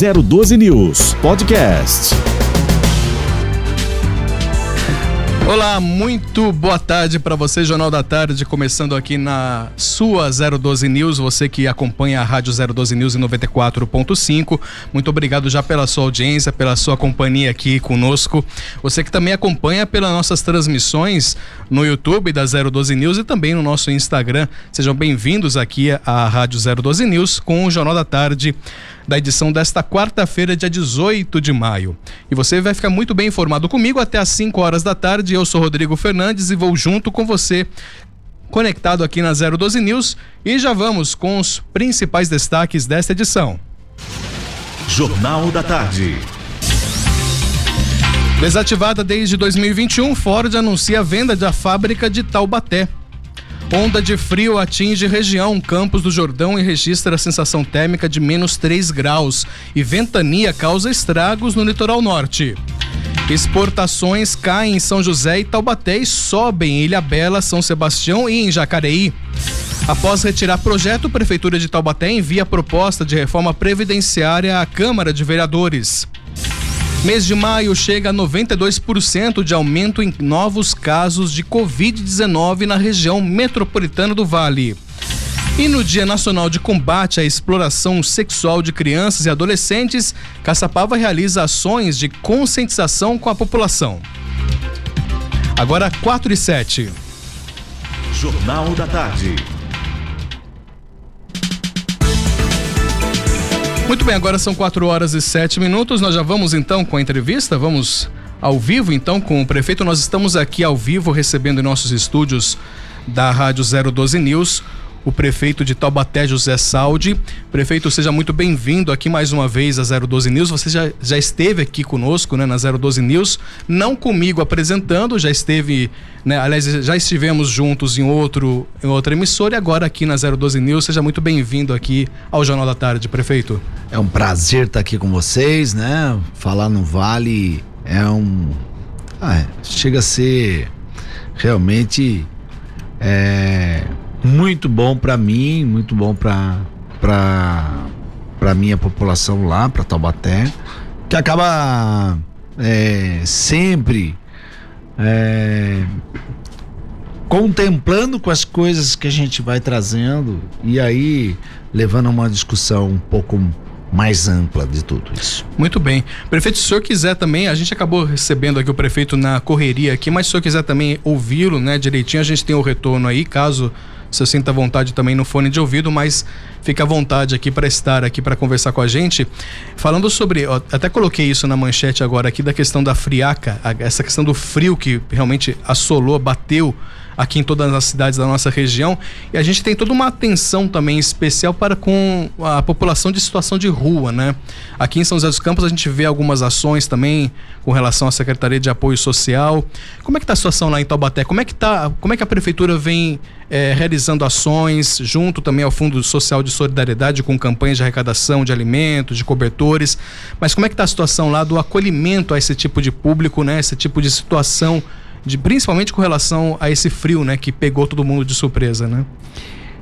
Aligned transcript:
012 0.00 0.56
News 0.56 1.12
Podcast. 1.20 2.14
Olá, 5.46 5.78
muito 5.78 6.52
boa 6.52 6.78
tarde 6.78 7.18
para 7.18 7.36
você, 7.36 7.64
Jornal 7.64 7.90
da 7.90 8.02
Tarde, 8.02 8.46
começando 8.46 8.96
aqui 8.96 9.18
na 9.18 9.68
sua 9.76 10.30
012 10.30 10.88
News, 10.88 11.18
você 11.18 11.50
que 11.50 11.66
acompanha 11.66 12.22
a 12.22 12.24
Rádio 12.24 12.50
012 12.72 12.94
News 12.94 13.14
em 13.14 13.20
94.5. 13.20 14.58
Muito 14.90 15.08
obrigado 15.08 15.50
já 15.50 15.62
pela 15.62 15.86
sua 15.86 16.04
audiência, 16.04 16.50
pela 16.50 16.76
sua 16.76 16.96
companhia 16.96 17.50
aqui 17.50 17.78
conosco. 17.78 18.42
Você 18.82 19.04
que 19.04 19.10
também 19.10 19.34
acompanha 19.34 19.86
pelas 19.86 20.12
nossas 20.12 20.40
transmissões 20.40 21.36
no 21.68 21.84
YouTube 21.84 22.32
da 22.32 22.44
012 22.46 22.94
News 22.94 23.18
e 23.18 23.24
também 23.24 23.52
no 23.52 23.62
nosso 23.62 23.90
Instagram. 23.90 24.48
Sejam 24.72 24.94
bem-vindos 24.94 25.58
aqui 25.58 25.90
à 26.06 26.26
Rádio 26.26 26.58
012 26.80 27.04
News 27.04 27.38
com 27.38 27.66
o 27.66 27.70
Jornal 27.70 27.94
da 27.94 28.04
Tarde 28.04 28.54
da 29.10 29.18
edição 29.18 29.50
desta 29.50 29.82
quarta-feira, 29.82 30.56
dia 30.56 30.70
18 30.70 31.40
de 31.40 31.52
maio. 31.52 31.98
E 32.30 32.34
você 32.34 32.60
vai 32.60 32.72
ficar 32.74 32.88
muito 32.88 33.12
bem 33.12 33.26
informado 33.26 33.68
comigo 33.68 33.98
até 33.98 34.18
às 34.18 34.28
5 34.28 34.60
horas 34.60 34.84
da 34.84 34.94
tarde. 34.94 35.34
Eu 35.34 35.44
sou 35.44 35.60
Rodrigo 35.60 35.96
Fernandes 35.96 36.50
e 36.50 36.54
vou 36.54 36.76
junto 36.76 37.10
com 37.10 37.26
você 37.26 37.66
conectado 38.52 39.02
aqui 39.02 39.20
na 39.20 39.32
012 39.32 39.80
News 39.80 40.16
e 40.44 40.60
já 40.60 40.72
vamos 40.72 41.16
com 41.16 41.40
os 41.40 41.60
principais 41.72 42.28
destaques 42.28 42.86
desta 42.86 43.12
edição. 43.12 43.58
Jornal 44.88 45.50
da 45.50 45.64
Tarde. 45.64 46.16
Desativada 48.38 49.02
desde 49.02 49.36
2021, 49.36 50.14
Ford 50.14 50.54
anuncia 50.54 51.00
a 51.00 51.02
venda 51.02 51.34
da 51.34 51.52
fábrica 51.52 52.08
de 52.08 52.22
Taubaté. 52.22 52.88
Onda 53.72 54.02
de 54.02 54.16
frio 54.16 54.58
atinge 54.58 55.06
região 55.06 55.60
Campos 55.60 56.02
do 56.02 56.10
Jordão 56.10 56.58
e 56.58 56.62
registra 56.62 57.14
a 57.14 57.18
sensação 57.18 57.62
térmica 57.62 58.08
de 58.08 58.18
menos 58.18 58.56
3 58.56 58.90
graus. 58.90 59.46
E 59.76 59.82
ventania 59.82 60.52
causa 60.52 60.90
estragos 60.90 61.54
no 61.54 61.62
litoral 61.62 62.02
norte. 62.02 62.56
Exportações 63.30 64.34
caem 64.34 64.74
em 64.74 64.80
São 64.80 65.00
José 65.00 65.38
e 65.38 65.44
Taubaté 65.44 65.98
e 65.98 66.04
sobem 66.04 66.80
em 66.80 66.84
Ilha 66.84 67.00
Bela, 67.00 67.40
São 67.40 67.62
Sebastião 67.62 68.28
e 68.28 68.40
em 68.40 68.50
Jacareí. 68.50 69.12
Após 69.86 70.24
retirar 70.24 70.58
projeto, 70.58 71.08
Prefeitura 71.08 71.56
de 71.56 71.68
Taubaté 71.68 72.10
envia 72.10 72.44
proposta 72.44 73.04
de 73.04 73.14
reforma 73.14 73.54
previdenciária 73.54 74.60
à 74.60 74.66
Câmara 74.66 75.12
de 75.12 75.22
Vereadores. 75.22 76.08
Mês 77.02 77.24
de 77.24 77.34
maio 77.34 77.74
chega 77.74 78.10
a 78.10 78.12
92% 78.12 79.42
de 79.42 79.54
aumento 79.54 80.02
em 80.02 80.12
novos 80.18 80.74
casos 80.74 81.32
de 81.32 81.42
Covid-19 81.42 82.66
na 82.66 82.76
região 82.76 83.22
metropolitana 83.22 84.14
do 84.14 84.26
Vale. 84.26 84.76
E 85.58 85.66
no 85.66 85.82
Dia 85.82 86.04
Nacional 86.04 86.50
de 86.50 86.60
Combate 86.60 87.18
à 87.18 87.24
Exploração 87.24 88.02
Sexual 88.02 88.60
de 88.60 88.70
Crianças 88.70 89.24
e 89.24 89.30
Adolescentes, 89.30 90.14
Caçapava 90.42 90.94
realiza 90.94 91.42
ações 91.42 91.98
de 91.98 92.10
conscientização 92.10 93.18
com 93.18 93.30
a 93.30 93.34
população. 93.34 93.98
Agora 95.58 95.90
4 96.02 96.34
e 96.34 96.36
7. 96.36 96.90
Jornal 98.12 98.74
da 98.74 98.86
Tarde. 98.86 99.36
Muito 103.90 104.04
bem, 104.04 104.14
agora 104.14 104.38
são 104.38 104.54
4 104.54 104.86
horas 104.86 105.14
e 105.14 105.20
7 105.20 105.58
minutos. 105.58 106.00
Nós 106.00 106.14
já 106.14 106.22
vamos 106.22 106.54
então 106.54 106.84
com 106.84 106.96
a 106.96 107.02
entrevista. 107.02 107.58
Vamos 107.58 108.08
ao 108.40 108.56
vivo 108.56 108.92
então 108.92 109.20
com 109.20 109.42
o 109.42 109.44
prefeito. 109.44 109.84
Nós 109.84 109.98
estamos 109.98 110.36
aqui 110.36 110.62
ao 110.62 110.76
vivo 110.76 111.10
recebendo 111.10 111.58
em 111.58 111.62
nossos 111.64 111.90
estúdios 111.90 112.56
da 113.04 113.32
Rádio 113.32 113.64
012 113.90 114.16
News 114.20 114.62
o 115.04 115.10
prefeito 115.10 115.64
de 115.64 115.74
Taubaté, 115.74 116.26
José 116.26 116.56
Saldi. 116.56 117.18
Prefeito, 117.50 117.90
seja 117.90 118.12
muito 118.12 118.32
bem-vindo 118.32 118.92
aqui 118.92 119.08
mais 119.08 119.32
uma 119.32 119.48
vez 119.48 119.78
a 119.78 119.98
012 119.98 120.30
News. 120.30 120.50
Você 120.50 120.68
já, 120.68 120.90
já 121.00 121.16
esteve 121.16 121.62
aqui 121.62 121.82
conosco, 121.82 122.36
né, 122.36 122.46
na 122.46 122.56
012 122.56 123.00
News, 123.00 123.38
não 123.66 123.96
comigo 123.96 124.40
apresentando, 124.40 125.18
já 125.18 125.30
esteve, 125.30 125.90
né, 126.24 126.38
aliás, 126.38 126.64
já 126.64 126.96
estivemos 126.96 127.48
juntos 127.48 127.98
em 127.98 128.02
outro 128.02 128.66
em 128.82 128.86
outra 128.86 129.14
emissora 129.14 129.54
e 129.54 129.56
agora 129.56 129.86
aqui 129.86 130.04
na 130.04 130.16
012 130.16 130.60
News. 130.60 130.84
Seja 130.84 131.00
muito 131.02 131.20
bem-vindo 131.20 131.72
aqui 131.72 132.06
ao 132.30 132.44
Jornal 132.44 132.66
da 132.66 132.74
Tarde, 132.74 133.08
prefeito. 133.08 133.60
É 133.90 133.98
um 133.98 134.06
prazer 134.06 134.66
estar 134.66 134.80
aqui 134.80 134.98
com 134.98 135.10
vocês, 135.10 135.72
né? 135.74 136.18
Falar 136.34 136.68
no 136.68 136.84
Vale 136.84 137.64
é 137.84 138.04
um 138.06 138.50
ah, 139.22 139.44
chega 139.62 139.98
a 139.98 140.02
ser 140.02 140.70
realmente 141.34 142.26
é, 142.98 143.82
muito 144.22 144.68
bom 144.68 144.96
para 144.96 145.16
mim, 145.16 145.64
muito 145.64 145.94
bom 145.94 146.14
para 146.14 146.58
para 147.00 148.54
minha 148.54 148.76
população 148.76 149.46
lá, 149.46 149.68
para 149.68 149.84
Taubaté, 149.84 150.50
que 151.08 151.16
acaba 151.16 152.18
é, 152.58 153.20
sempre 153.24 154.14
é, 154.98 155.82
contemplando 157.28 158.18
com 158.18 158.30
as 158.30 158.44
coisas 158.44 158.94
que 158.94 159.06
a 159.06 159.10
gente 159.10 159.40
vai 159.40 159.60
trazendo 159.60 160.40
e 160.62 160.78
aí 160.78 161.36
levando 161.72 162.08
uma 162.08 162.28
discussão 162.28 162.88
um 162.88 162.98
pouco 162.98 163.40
mais 163.92 164.28
ampla 164.28 164.66
de 164.66 164.84
tudo 164.84 165.10
isso. 165.14 165.44
Muito 165.58 165.80
bem. 165.80 166.04
Prefeito, 166.28 166.58
se 166.58 166.64
o 166.64 166.68
senhor 166.68 166.80
quiser 166.80 167.16
também, 167.16 167.48
a 167.48 167.54
gente 167.54 167.72
acabou 167.72 168.04
recebendo 168.04 168.60
aqui 168.60 168.70
o 168.70 168.74
prefeito 168.74 169.16
na 169.16 169.40
correria 169.40 169.92
aqui, 169.92 170.10
mas 170.10 170.26
se 170.26 170.30
o 170.30 170.32
senhor 170.32 170.42
quiser 170.42 170.62
também 170.62 170.98
ouvi-lo, 171.02 171.58
né, 171.58 171.78
direitinho, 171.78 172.20
a 172.20 172.24
gente 172.24 172.44
tem 172.44 172.54
o 172.54 172.62
retorno 172.62 173.08
aí, 173.08 173.24
caso 173.24 173.72
você 174.10 174.26
sinta 174.26 174.52
vontade 174.52 174.92
também 174.92 175.14
no 175.14 175.24
fone 175.24 175.48
de 175.48 175.60
ouvido, 175.60 175.90
mas 175.90 176.24
fica 176.62 176.82
à 176.82 176.86
vontade 176.86 177.34
aqui 177.34 177.50
para 177.50 177.66
estar 177.66 178.04
aqui 178.04 178.20
para 178.20 178.34
conversar 178.34 178.72
com 178.72 178.80
a 178.80 178.88
gente. 178.88 179.26
Falando 179.76 180.10
sobre, 180.10 180.46
ó, 180.46 180.60
até 180.72 180.88
coloquei 180.88 181.26
isso 181.26 181.46
na 181.46 181.56
manchete 181.56 182.02
agora 182.02 182.28
aqui 182.28 182.42
da 182.42 182.52
questão 182.52 182.82
da 182.82 182.94
friaca, 182.94 183.60
a, 183.62 183.74
essa 183.78 184.02
questão 184.02 184.24
do 184.24 184.34
frio 184.34 184.76
que 184.76 185.00
realmente 185.10 185.56
assolou, 185.64 186.18
bateu 186.18 186.74
aqui 187.20 187.38
em 187.38 187.42
todas 187.42 187.70
as 187.74 187.84
cidades 187.84 188.18
da 188.18 188.26
nossa 188.26 188.48
região. 188.48 188.96
E 189.30 189.36
a 189.36 189.42
gente 189.42 189.62
tem 189.62 189.76
toda 189.76 189.92
uma 189.92 190.06
atenção 190.06 190.66
também 190.66 190.98
especial 190.98 191.52
para 191.52 191.76
com 191.76 192.30
a 192.40 192.62
população 192.62 193.12
de 193.12 193.20
situação 193.20 193.58
de 193.58 193.68
rua, 193.68 194.10
né? 194.10 194.34
Aqui 194.78 195.00
em 195.00 195.04
São 195.04 195.16
José 195.16 195.28
dos 195.28 195.38
Campos 195.38 195.62
a 195.62 195.68
gente 195.68 195.86
vê 195.90 196.06
algumas 196.06 196.40
ações 196.40 196.86
também 196.86 197.30
com 197.62 197.72
relação 197.72 198.08
à 198.08 198.10
Secretaria 198.10 198.58
de 198.58 198.70
Apoio 198.70 198.96
Social. 198.96 199.62
Como 200.02 200.16
é 200.16 200.20
que 200.20 200.24
está 200.24 200.32
a 200.32 200.36
situação 200.36 200.70
lá 200.70 200.80
em 200.80 200.84
Taubaté? 200.84 201.22
Como 201.22 201.42
é 201.42 201.44
que 201.44 201.54
tá, 201.54 201.92
como 202.00 202.14
é 202.14 202.16
que 202.16 202.22
a 202.22 202.26
prefeitura 202.26 202.78
vem 202.78 203.20
é, 203.50 203.74
realizando 203.76 204.24
ações 204.24 204.98
junto 205.02 205.42
também 205.42 205.62
ao 205.62 205.70
Fundo 205.70 206.02
Social 206.02 206.42
de 206.42 206.50
Solidariedade 206.50 207.22
com 207.22 207.38
campanhas 207.38 207.76
de 207.76 207.82
arrecadação 207.82 208.46
de 208.46 208.52
alimentos, 208.52 209.18
de 209.18 209.24
cobertores. 209.24 209.98
Mas 210.40 210.54
como 210.54 210.64
é 210.64 210.70
que 210.70 210.72
está 210.72 210.84
a 210.84 210.86
situação 210.86 211.30
lá 211.30 211.44
do 211.44 211.58
acolhimento 211.58 212.32
a 212.32 212.38
esse 212.38 212.54
tipo 212.54 212.80
de 212.80 212.90
público, 212.90 213.44
né? 213.44 213.60
Esse 213.60 213.76
tipo 213.76 214.00
de 214.00 214.10
situação 214.10 214.82
de 215.24 215.36
principalmente 215.38 215.92
com 215.92 216.00
relação 216.00 216.56
a 216.60 216.70
esse 216.70 216.88
frio, 216.88 217.24
né, 217.24 217.36
que 217.36 217.52
pegou 217.52 217.86
todo 217.86 218.04
mundo 218.04 218.24
de 218.24 218.34
surpresa, 218.34 218.86
né? 218.86 219.04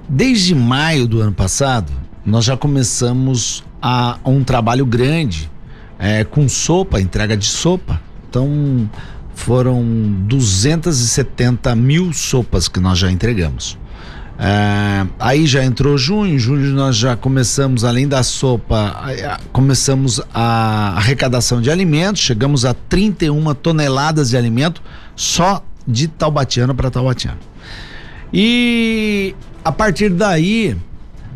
Desde 0.09 0.55
maio 0.55 1.07
do 1.07 1.21
ano 1.21 1.33
passado, 1.33 1.93
nós 2.25 2.45
já 2.45 2.57
começamos 2.57 3.65
a, 3.81 4.19
um 4.25 4.43
trabalho 4.43 4.87
grande 4.87 5.51
é, 5.99 6.25
com 6.25 6.49
sopa, 6.49 7.01
entrega 7.01 7.37
de 7.37 7.47
sopa. 7.47 8.01
Então 8.29 8.89
foram 9.35 9.83
270 10.27 11.75
mil 11.77 12.13
sopas 12.13 12.69
que 12.69 12.81
nós 12.81 12.99
já 12.99 13.11
entregamos. 13.11 13.79
É, 14.41 15.05
aí 15.19 15.47
já 15.47 15.65
entrou 15.65 15.99
junho, 15.99 16.39
junho 16.39 16.73
nós 16.73 16.97
já 16.97 17.17
começamos, 17.17 17.85
além 17.85 18.07
da 18.07 18.23
sopa, 18.23 18.97
começamos 19.53 20.21
a 20.33 20.95
arrecadação 20.97 21.61
de 21.61 21.71
alimentos, 21.71 22.23
chegamos 22.23 22.65
a 22.65 22.73
31 22.73 23.53
toneladas 23.55 24.31
de 24.31 24.37
alimento 24.37 24.81
só 25.19 25.65
de 25.87 26.07
Taubatiano 26.07 26.75
para 26.75 26.91
Taubatiano. 26.91 27.39
E 28.33 29.35
a 29.65 29.73
partir 29.73 30.11
daí, 30.11 30.77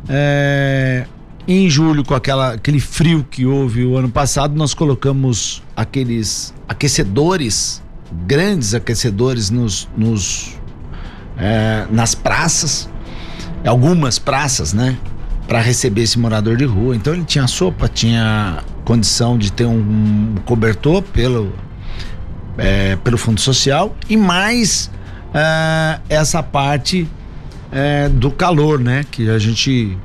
é, 0.09 1.05
em 1.49 1.69
julho, 1.69 2.05
com 2.05 2.15
aquela, 2.15 2.53
aquele 2.53 2.79
frio 2.79 3.27
que 3.29 3.45
houve 3.45 3.85
o 3.85 3.97
ano 3.97 4.09
passado, 4.09 4.55
nós 4.55 4.73
colocamos 4.73 5.63
aqueles 5.75 6.55
aquecedores, 6.69 7.83
grandes 8.25 8.73
aquecedores 8.73 9.51
nos, 9.51 9.89
nos 9.97 10.57
é, 11.37 11.85
nas 11.91 12.15
praças, 12.15 12.89
algumas 13.67 14.19
praças, 14.19 14.73
né? 14.73 14.97
Para 15.49 15.61
receber 15.61 16.03
esse 16.03 16.21
morador 16.21 16.57
de 16.57 16.65
rua. 16.65 16.95
Então 16.95 17.13
ele 17.13 17.25
tinha 17.25 17.49
sopa, 17.49 17.89
tinha 17.89 18.63
condição 18.85 19.37
de 19.37 19.51
ter 19.51 19.67
um 19.67 20.37
cobertor 20.45 21.03
pelo, 21.03 21.53
é, 22.59 22.97
pelo 22.97 23.17
Fundo 23.19 23.41
Social 23.41 23.97
e 24.09 24.17
mais 24.17 24.91
é, 25.35 25.99
essa 26.09 26.43
parte 26.43 27.09
é, 27.71 28.09
do 28.09 28.31
calor, 28.31 28.79
né? 28.79 29.05
Que 29.11 29.31
a 29.31 29.39
gente. 29.39 29.97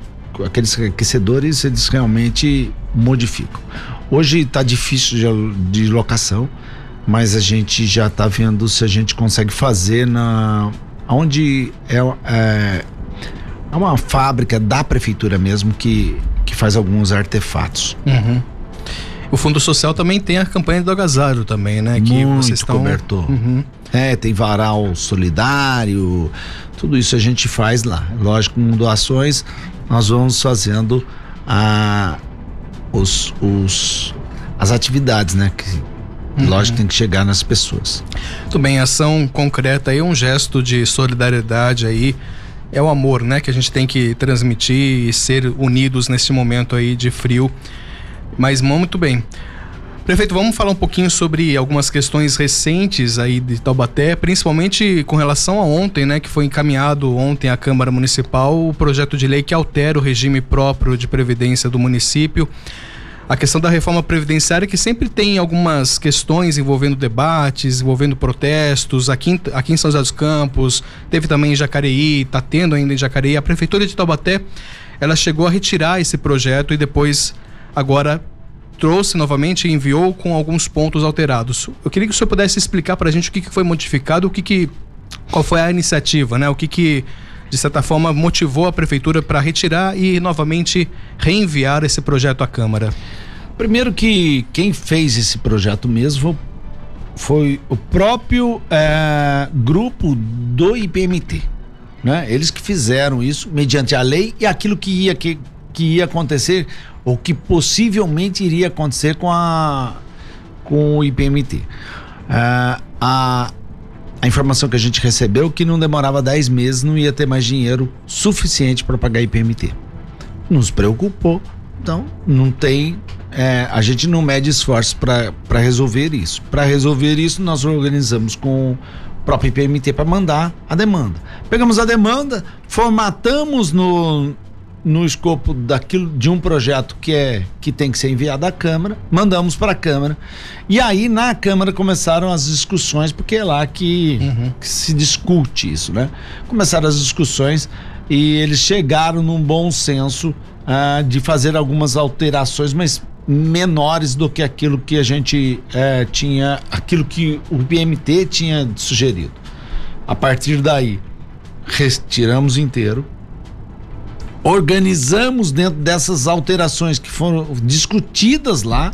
Aqueles 0.44 0.78
aquecedores, 0.78 1.64
eles 1.64 1.88
realmente 1.88 2.72
modificam. 2.94 3.60
Hoje 4.08 4.40
está 4.40 4.62
difícil 4.62 5.18
de, 5.18 5.84
de 5.84 5.88
locação, 5.88 6.48
mas 7.06 7.34
a 7.34 7.40
gente 7.40 7.86
já 7.86 8.06
está 8.06 8.28
vendo 8.28 8.68
se 8.68 8.84
a 8.84 8.86
gente 8.86 9.16
consegue 9.16 9.52
fazer 9.52 10.06
na 10.06 10.70
onde 11.08 11.72
é, 11.88 11.96
é, 12.24 12.84
é 13.72 13.76
uma 13.76 13.96
fábrica 13.96 14.60
da 14.60 14.84
prefeitura 14.84 15.38
mesmo 15.38 15.72
que, 15.72 16.16
que 16.46 16.54
faz 16.54 16.76
alguns 16.76 17.10
artefatos. 17.10 17.96
Uhum. 18.06 18.42
O 19.30 19.36
Fundo 19.36 19.60
Social 19.60 19.92
também 19.92 20.20
tem 20.20 20.38
a 20.38 20.46
campanha 20.46 20.82
do 20.82 20.90
agasalho 20.90 21.44
também, 21.44 21.82
né? 21.82 22.00
Que 22.00 22.24
Muito 22.24 22.44
vocês 22.44 22.60
estão... 22.60 22.78
cobertor. 22.78 23.30
Uhum. 23.30 23.62
É, 23.92 24.16
tem 24.16 24.32
varal 24.32 24.94
solidário, 24.94 26.30
tudo 26.76 26.96
isso 26.96 27.16
a 27.16 27.18
gente 27.18 27.48
faz 27.48 27.84
lá. 27.84 28.06
Lógico, 28.20 28.54
com 28.54 28.70
doações, 28.70 29.44
nós 29.88 30.08
vamos 30.08 30.40
fazendo 30.40 31.04
a, 31.46 32.18
os, 32.92 33.34
os, 33.40 34.14
as 34.58 34.70
atividades, 34.70 35.34
né? 35.34 35.50
Que, 35.56 35.70
uhum. 36.42 36.48
Lógico, 36.48 36.78
tem 36.78 36.86
que 36.86 36.94
chegar 36.94 37.24
nas 37.24 37.42
pessoas. 37.42 38.04
Muito 38.42 38.58
bem, 38.58 38.78
ação 38.78 39.28
concreta 39.30 39.90
aí, 39.90 40.00
um 40.00 40.14
gesto 40.14 40.62
de 40.62 40.84
solidariedade 40.86 41.86
aí. 41.86 42.14
É 42.70 42.82
o 42.82 42.88
amor, 42.88 43.22
né? 43.22 43.40
Que 43.40 43.50
a 43.50 43.52
gente 43.52 43.72
tem 43.72 43.86
que 43.86 44.14
transmitir 44.14 45.08
e 45.08 45.12
ser 45.12 45.46
unidos 45.58 46.08
nesse 46.08 46.32
momento 46.32 46.76
aí 46.76 46.94
de 46.94 47.10
frio. 47.10 47.50
Mas 48.38 48.60
muito 48.60 48.96
bem. 48.96 49.22
Prefeito, 50.06 50.34
vamos 50.34 50.56
falar 50.56 50.70
um 50.70 50.74
pouquinho 50.74 51.10
sobre 51.10 51.54
algumas 51.54 51.90
questões 51.90 52.36
recentes 52.36 53.18
aí 53.18 53.40
de 53.40 53.60
Taubaté, 53.60 54.16
principalmente 54.16 55.04
com 55.04 55.16
relação 55.16 55.60
a 55.60 55.64
ontem, 55.64 56.06
né, 56.06 56.18
que 56.18 56.30
foi 56.30 56.46
encaminhado 56.46 57.14
ontem 57.14 57.50
à 57.50 57.56
Câmara 57.58 57.90
Municipal 57.90 58.68
o 58.68 58.72
projeto 58.72 59.18
de 59.18 59.26
lei 59.26 59.42
que 59.42 59.52
altera 59.52 59.98
o 59.98 60.00
regime 60.00 60.40
próprio 60.40 60.96
de 60.96 61.06
previdência 61.06 61.68
do 61.68 61.78
município. 61.78 62.48
A 63.28 63.36
questão 63.36 63.60
da 63.60 63.68
reforma 63.68 64.02
previdenciária 64.02 64.66
que 64.66 64.78
sempre 64.78 65.06
tem 65.06 65.36
algumas 65.36 65.98
questões 65.98 66.56
envolvendo 66.56 66.96
debates, 66.96 67.82
envolvendo 67.82 68.16
protestos. 68.16 69.10
Aqui, 69.10 69.38
aqui 69.52 69.74
em 69.74 69.76
São 69.76 69.90
José 69.90 70.00
dos 70.00 70.10
Campos, 70.10 70.82
teve 71.10 71.28
também 71.28 71.52
em 71.52 71.54
Jacareí, 71.54 72.22
está 72.22 72.40
tendo 72.40 72.74
ainda 72.74 72.94
em 72.94 72.96
Jacareí. 72.96 73.36
A 73.36 73.42
Prefeitura 73.42 73.86
de 73.86 73.94
Taubaté, 73.94 74.40
ela 74.98 75.14
chegou 75.14 75.46
a 75.46 75.50
retirar 75.50 76.00
esse 76.00 76.16
projeto 76.16 76.72
e 76.72 76.78
depois, 76.78 77.34
agora, 77.74 78.22
trouxe 78.78 79.16
novamente 79.16 79.68
e 79.68 79.72
enviou 79.72 80.14
com 80.14 80.34
alguns 80.34 80.68
pontos 80.68 81.02
alterados. 81.02 81.68
Eu 81.84 81.90
queria 81.90 82.08
que 82.08 82.14
o 82.14 82.16
senhor 82.16 82.28
pudesse 82.28 82.58
explicar 82.58 82.96
para 82.96 83.08
a 83.08 83.12
gente 83.12 83.28
o 83.28 83.32
que, 83.32 83.42
foi 83.50 83.64
modificado, 83.64 84.26
o 84.26 84.30
que, 84.30 84.40
que 84.40 84.70
qual 85.30 85.42
foi 85.42 85.60
a 85.60 85.70
iniciativa, 85.70 86.38
né? 86.38 86.48
O 86.48 86.54
que, 86.54 86.68
que 86.68 87.04
de 87.50 87.56
certa 87.56 87.82
forma 87.82 88.12
motivou 88.12 88.66
a 88.66 88.72
prefeitura 88.72 89.22
para 89.22 89.40
retirar 89.40 89.96
e 89.96 90.20
novamente 90.20 90.88
reenviar 91.18 91.84
esse 91.84 92.00
projeto 92.00 92.42
à 92.42 92.46
Câmara. 92.46 92.90
Primeiro 93.56 93.92
que 93.92 94.46
quem 94.52 94.72
fez 94.72 95.16
esse 95.16 95.38
projeto 95.38 95.88
mesmo 95.88 96.38
foi 97.16 97.60
o 97.68 97.76
próprio 97.76 98.62
é, 98.70 99.48
grupo 99.52 100.14
do 100.14 100.76
IPMT. 100.76 101.42
Né? 102.04 102.26
Eles 102.28 102.50
que 102.50 102.60
fizeram 102.60 103.20
isso 103.22 103.50
mediante 103.52 103.96
a 103.96 104.02
lei 104.02 104.32
e 104.38 104.46
aquilo 104.46 104.76
que 104.76 104.90
ia, 104.90 105.14
que, 105.14 105.38
que 105.72 105.96
ia 105.96 106.04
acontecer 106.04 106.66
o 107.12 107.16
que 107.16 107.32
possivelmente 107.32 108.44
iria 108.44 108.68
acontecer 108.68 109.16
com 109.16 109.30
a 109.30 109.94
com 110.64 110.98
o 110.98 111.04
IPMT. 111.04 111.62
Ah, 112.28 112.80
a, 113.00 113.50
a 114.20 114.26
informação 114.26 114.68
que 114.68 114.76
a 114.76 114.78
gente 114.78 115.00
recebeu 115.00 115.46
é 115.46 115.50
que 115.50 115.64
não 115.64 115.78
demorava 115.78 116.20
10 116.20 116.50
meses, 116.50 116.82
não 116.82 116.98
ia 116.98 117.10
ter 117.10 117.26
mais 117.26 117.44
dinheiro 117.44 117.90
suficiente 118.06 118.84
para 118.84 118.98
pagar 118.98 119.22
IPMT. 119.22 119.72
Nos 120.50 120.70
preocupou, 120.70 121.40
então 121.80 122.04
não 122.26 122.50
tem. 122.50 123.00
É, 123.30 123.66
a 123.70 123.80
gente 123.80 124.06
não 124.06 124.20
mede 124.20 124.50
esforços 124.50 124.92
para 124.92 125.58
resolver 125.58 126.12
isso. 126.12 126.42
Para 126.50 126.64
resolver 126.64 127.18
isso, 127.18 127.40
nós 127.40 127.64
organizamos 127.64 128.36
com 128.36 128.72
o 128.72 128.78
próprio 129.24 129.48
IPMT 129.48 129.94
para 129.94 130.04
mandar 130.04 130.52
a 130.68 130.74
demanda. 130.74 131.20
Pegamos 131.48 131.78
a 131.78 131.84
demanda, 131.84 132.44
formatamos 132.66 133.72
no, 133.72 134.34
no 134.84 135.04
escopo 135.04 135.52
daquilo 135.52 136.08
de 136.16 136.30
um 136.30 136.38
projeto 136.38 136.96
que 137.00 137.12
é 137.12 137.44
que 137.60 137.72
tem 137.72 137.90
que 137.90 137.98
ser 137.98 138.10
enviado 138.10 138.46
à 138.46 138.52
Câmara, 138.52 138.96
mandamos 139.10 139.56
para 139.56 139.72
a 139.72 139.74
Câmara. 139.74 140.16
E 140.68 140.80
aí 140.80 141.08
na 141.08 141.34
Câmara 141.34 141.72
começaram 141.72 142.32
as 142.32 142.46
discussões, 142.46 143.12
porque 143.12 143.36
é 143.36 143.44
lá 143.44 143.66
que, 143.66 144.18
uhum. 144.20 144.52
que, 144.60 144.68
se 144.68 144.94
discute 144.94 145.72
isso, 145.72 145.92
né? 145.92 146.08
Começaram 146.46 146.88
as 146.88 146.98
discussões 146.98 147.68
e 148.08 148.36
eles 148.36 148.60
chegaram 148.60 149.22
num 149.22 149.42
bom 149.42 149.70
senso 149.70 150.30
uh, 150.30 151.02
de 151.04 151.20
fazer 151.20 151.56
algumas 151.56 151.96
alterações, 151.96 152.72
mas 152.72 153.02
menores 153.26 154.14
do 154.14 154.30
que 154.30 154.42
aquilo 154.42 154.78
que 154.78 154.96
a 154.96 155.02
gente 155.02 155.60
uh, 155.68 156.10
tinha, 156.10 156.60
aquilo 156.70 157.04
que 157.04 157.40
o 157.50 157.58
PMT 157.58 158.26
tinha 158.26 158.68
sugerido. 158.76 159.32
A 160.06 160.14
partir 160.14 160.62
daí, 160.62 160.98
retiramos 161.66 162.56
inteiro 162.56 163.04
organizamos 164.42 165.52
dentro 165.52 165.78
dessas 165.80 166.26
alterações 166.26 166.98
que 166.98 167.10
foram 167.10 167.46
discutidas 167.62 168.62
lá 168.62 168.92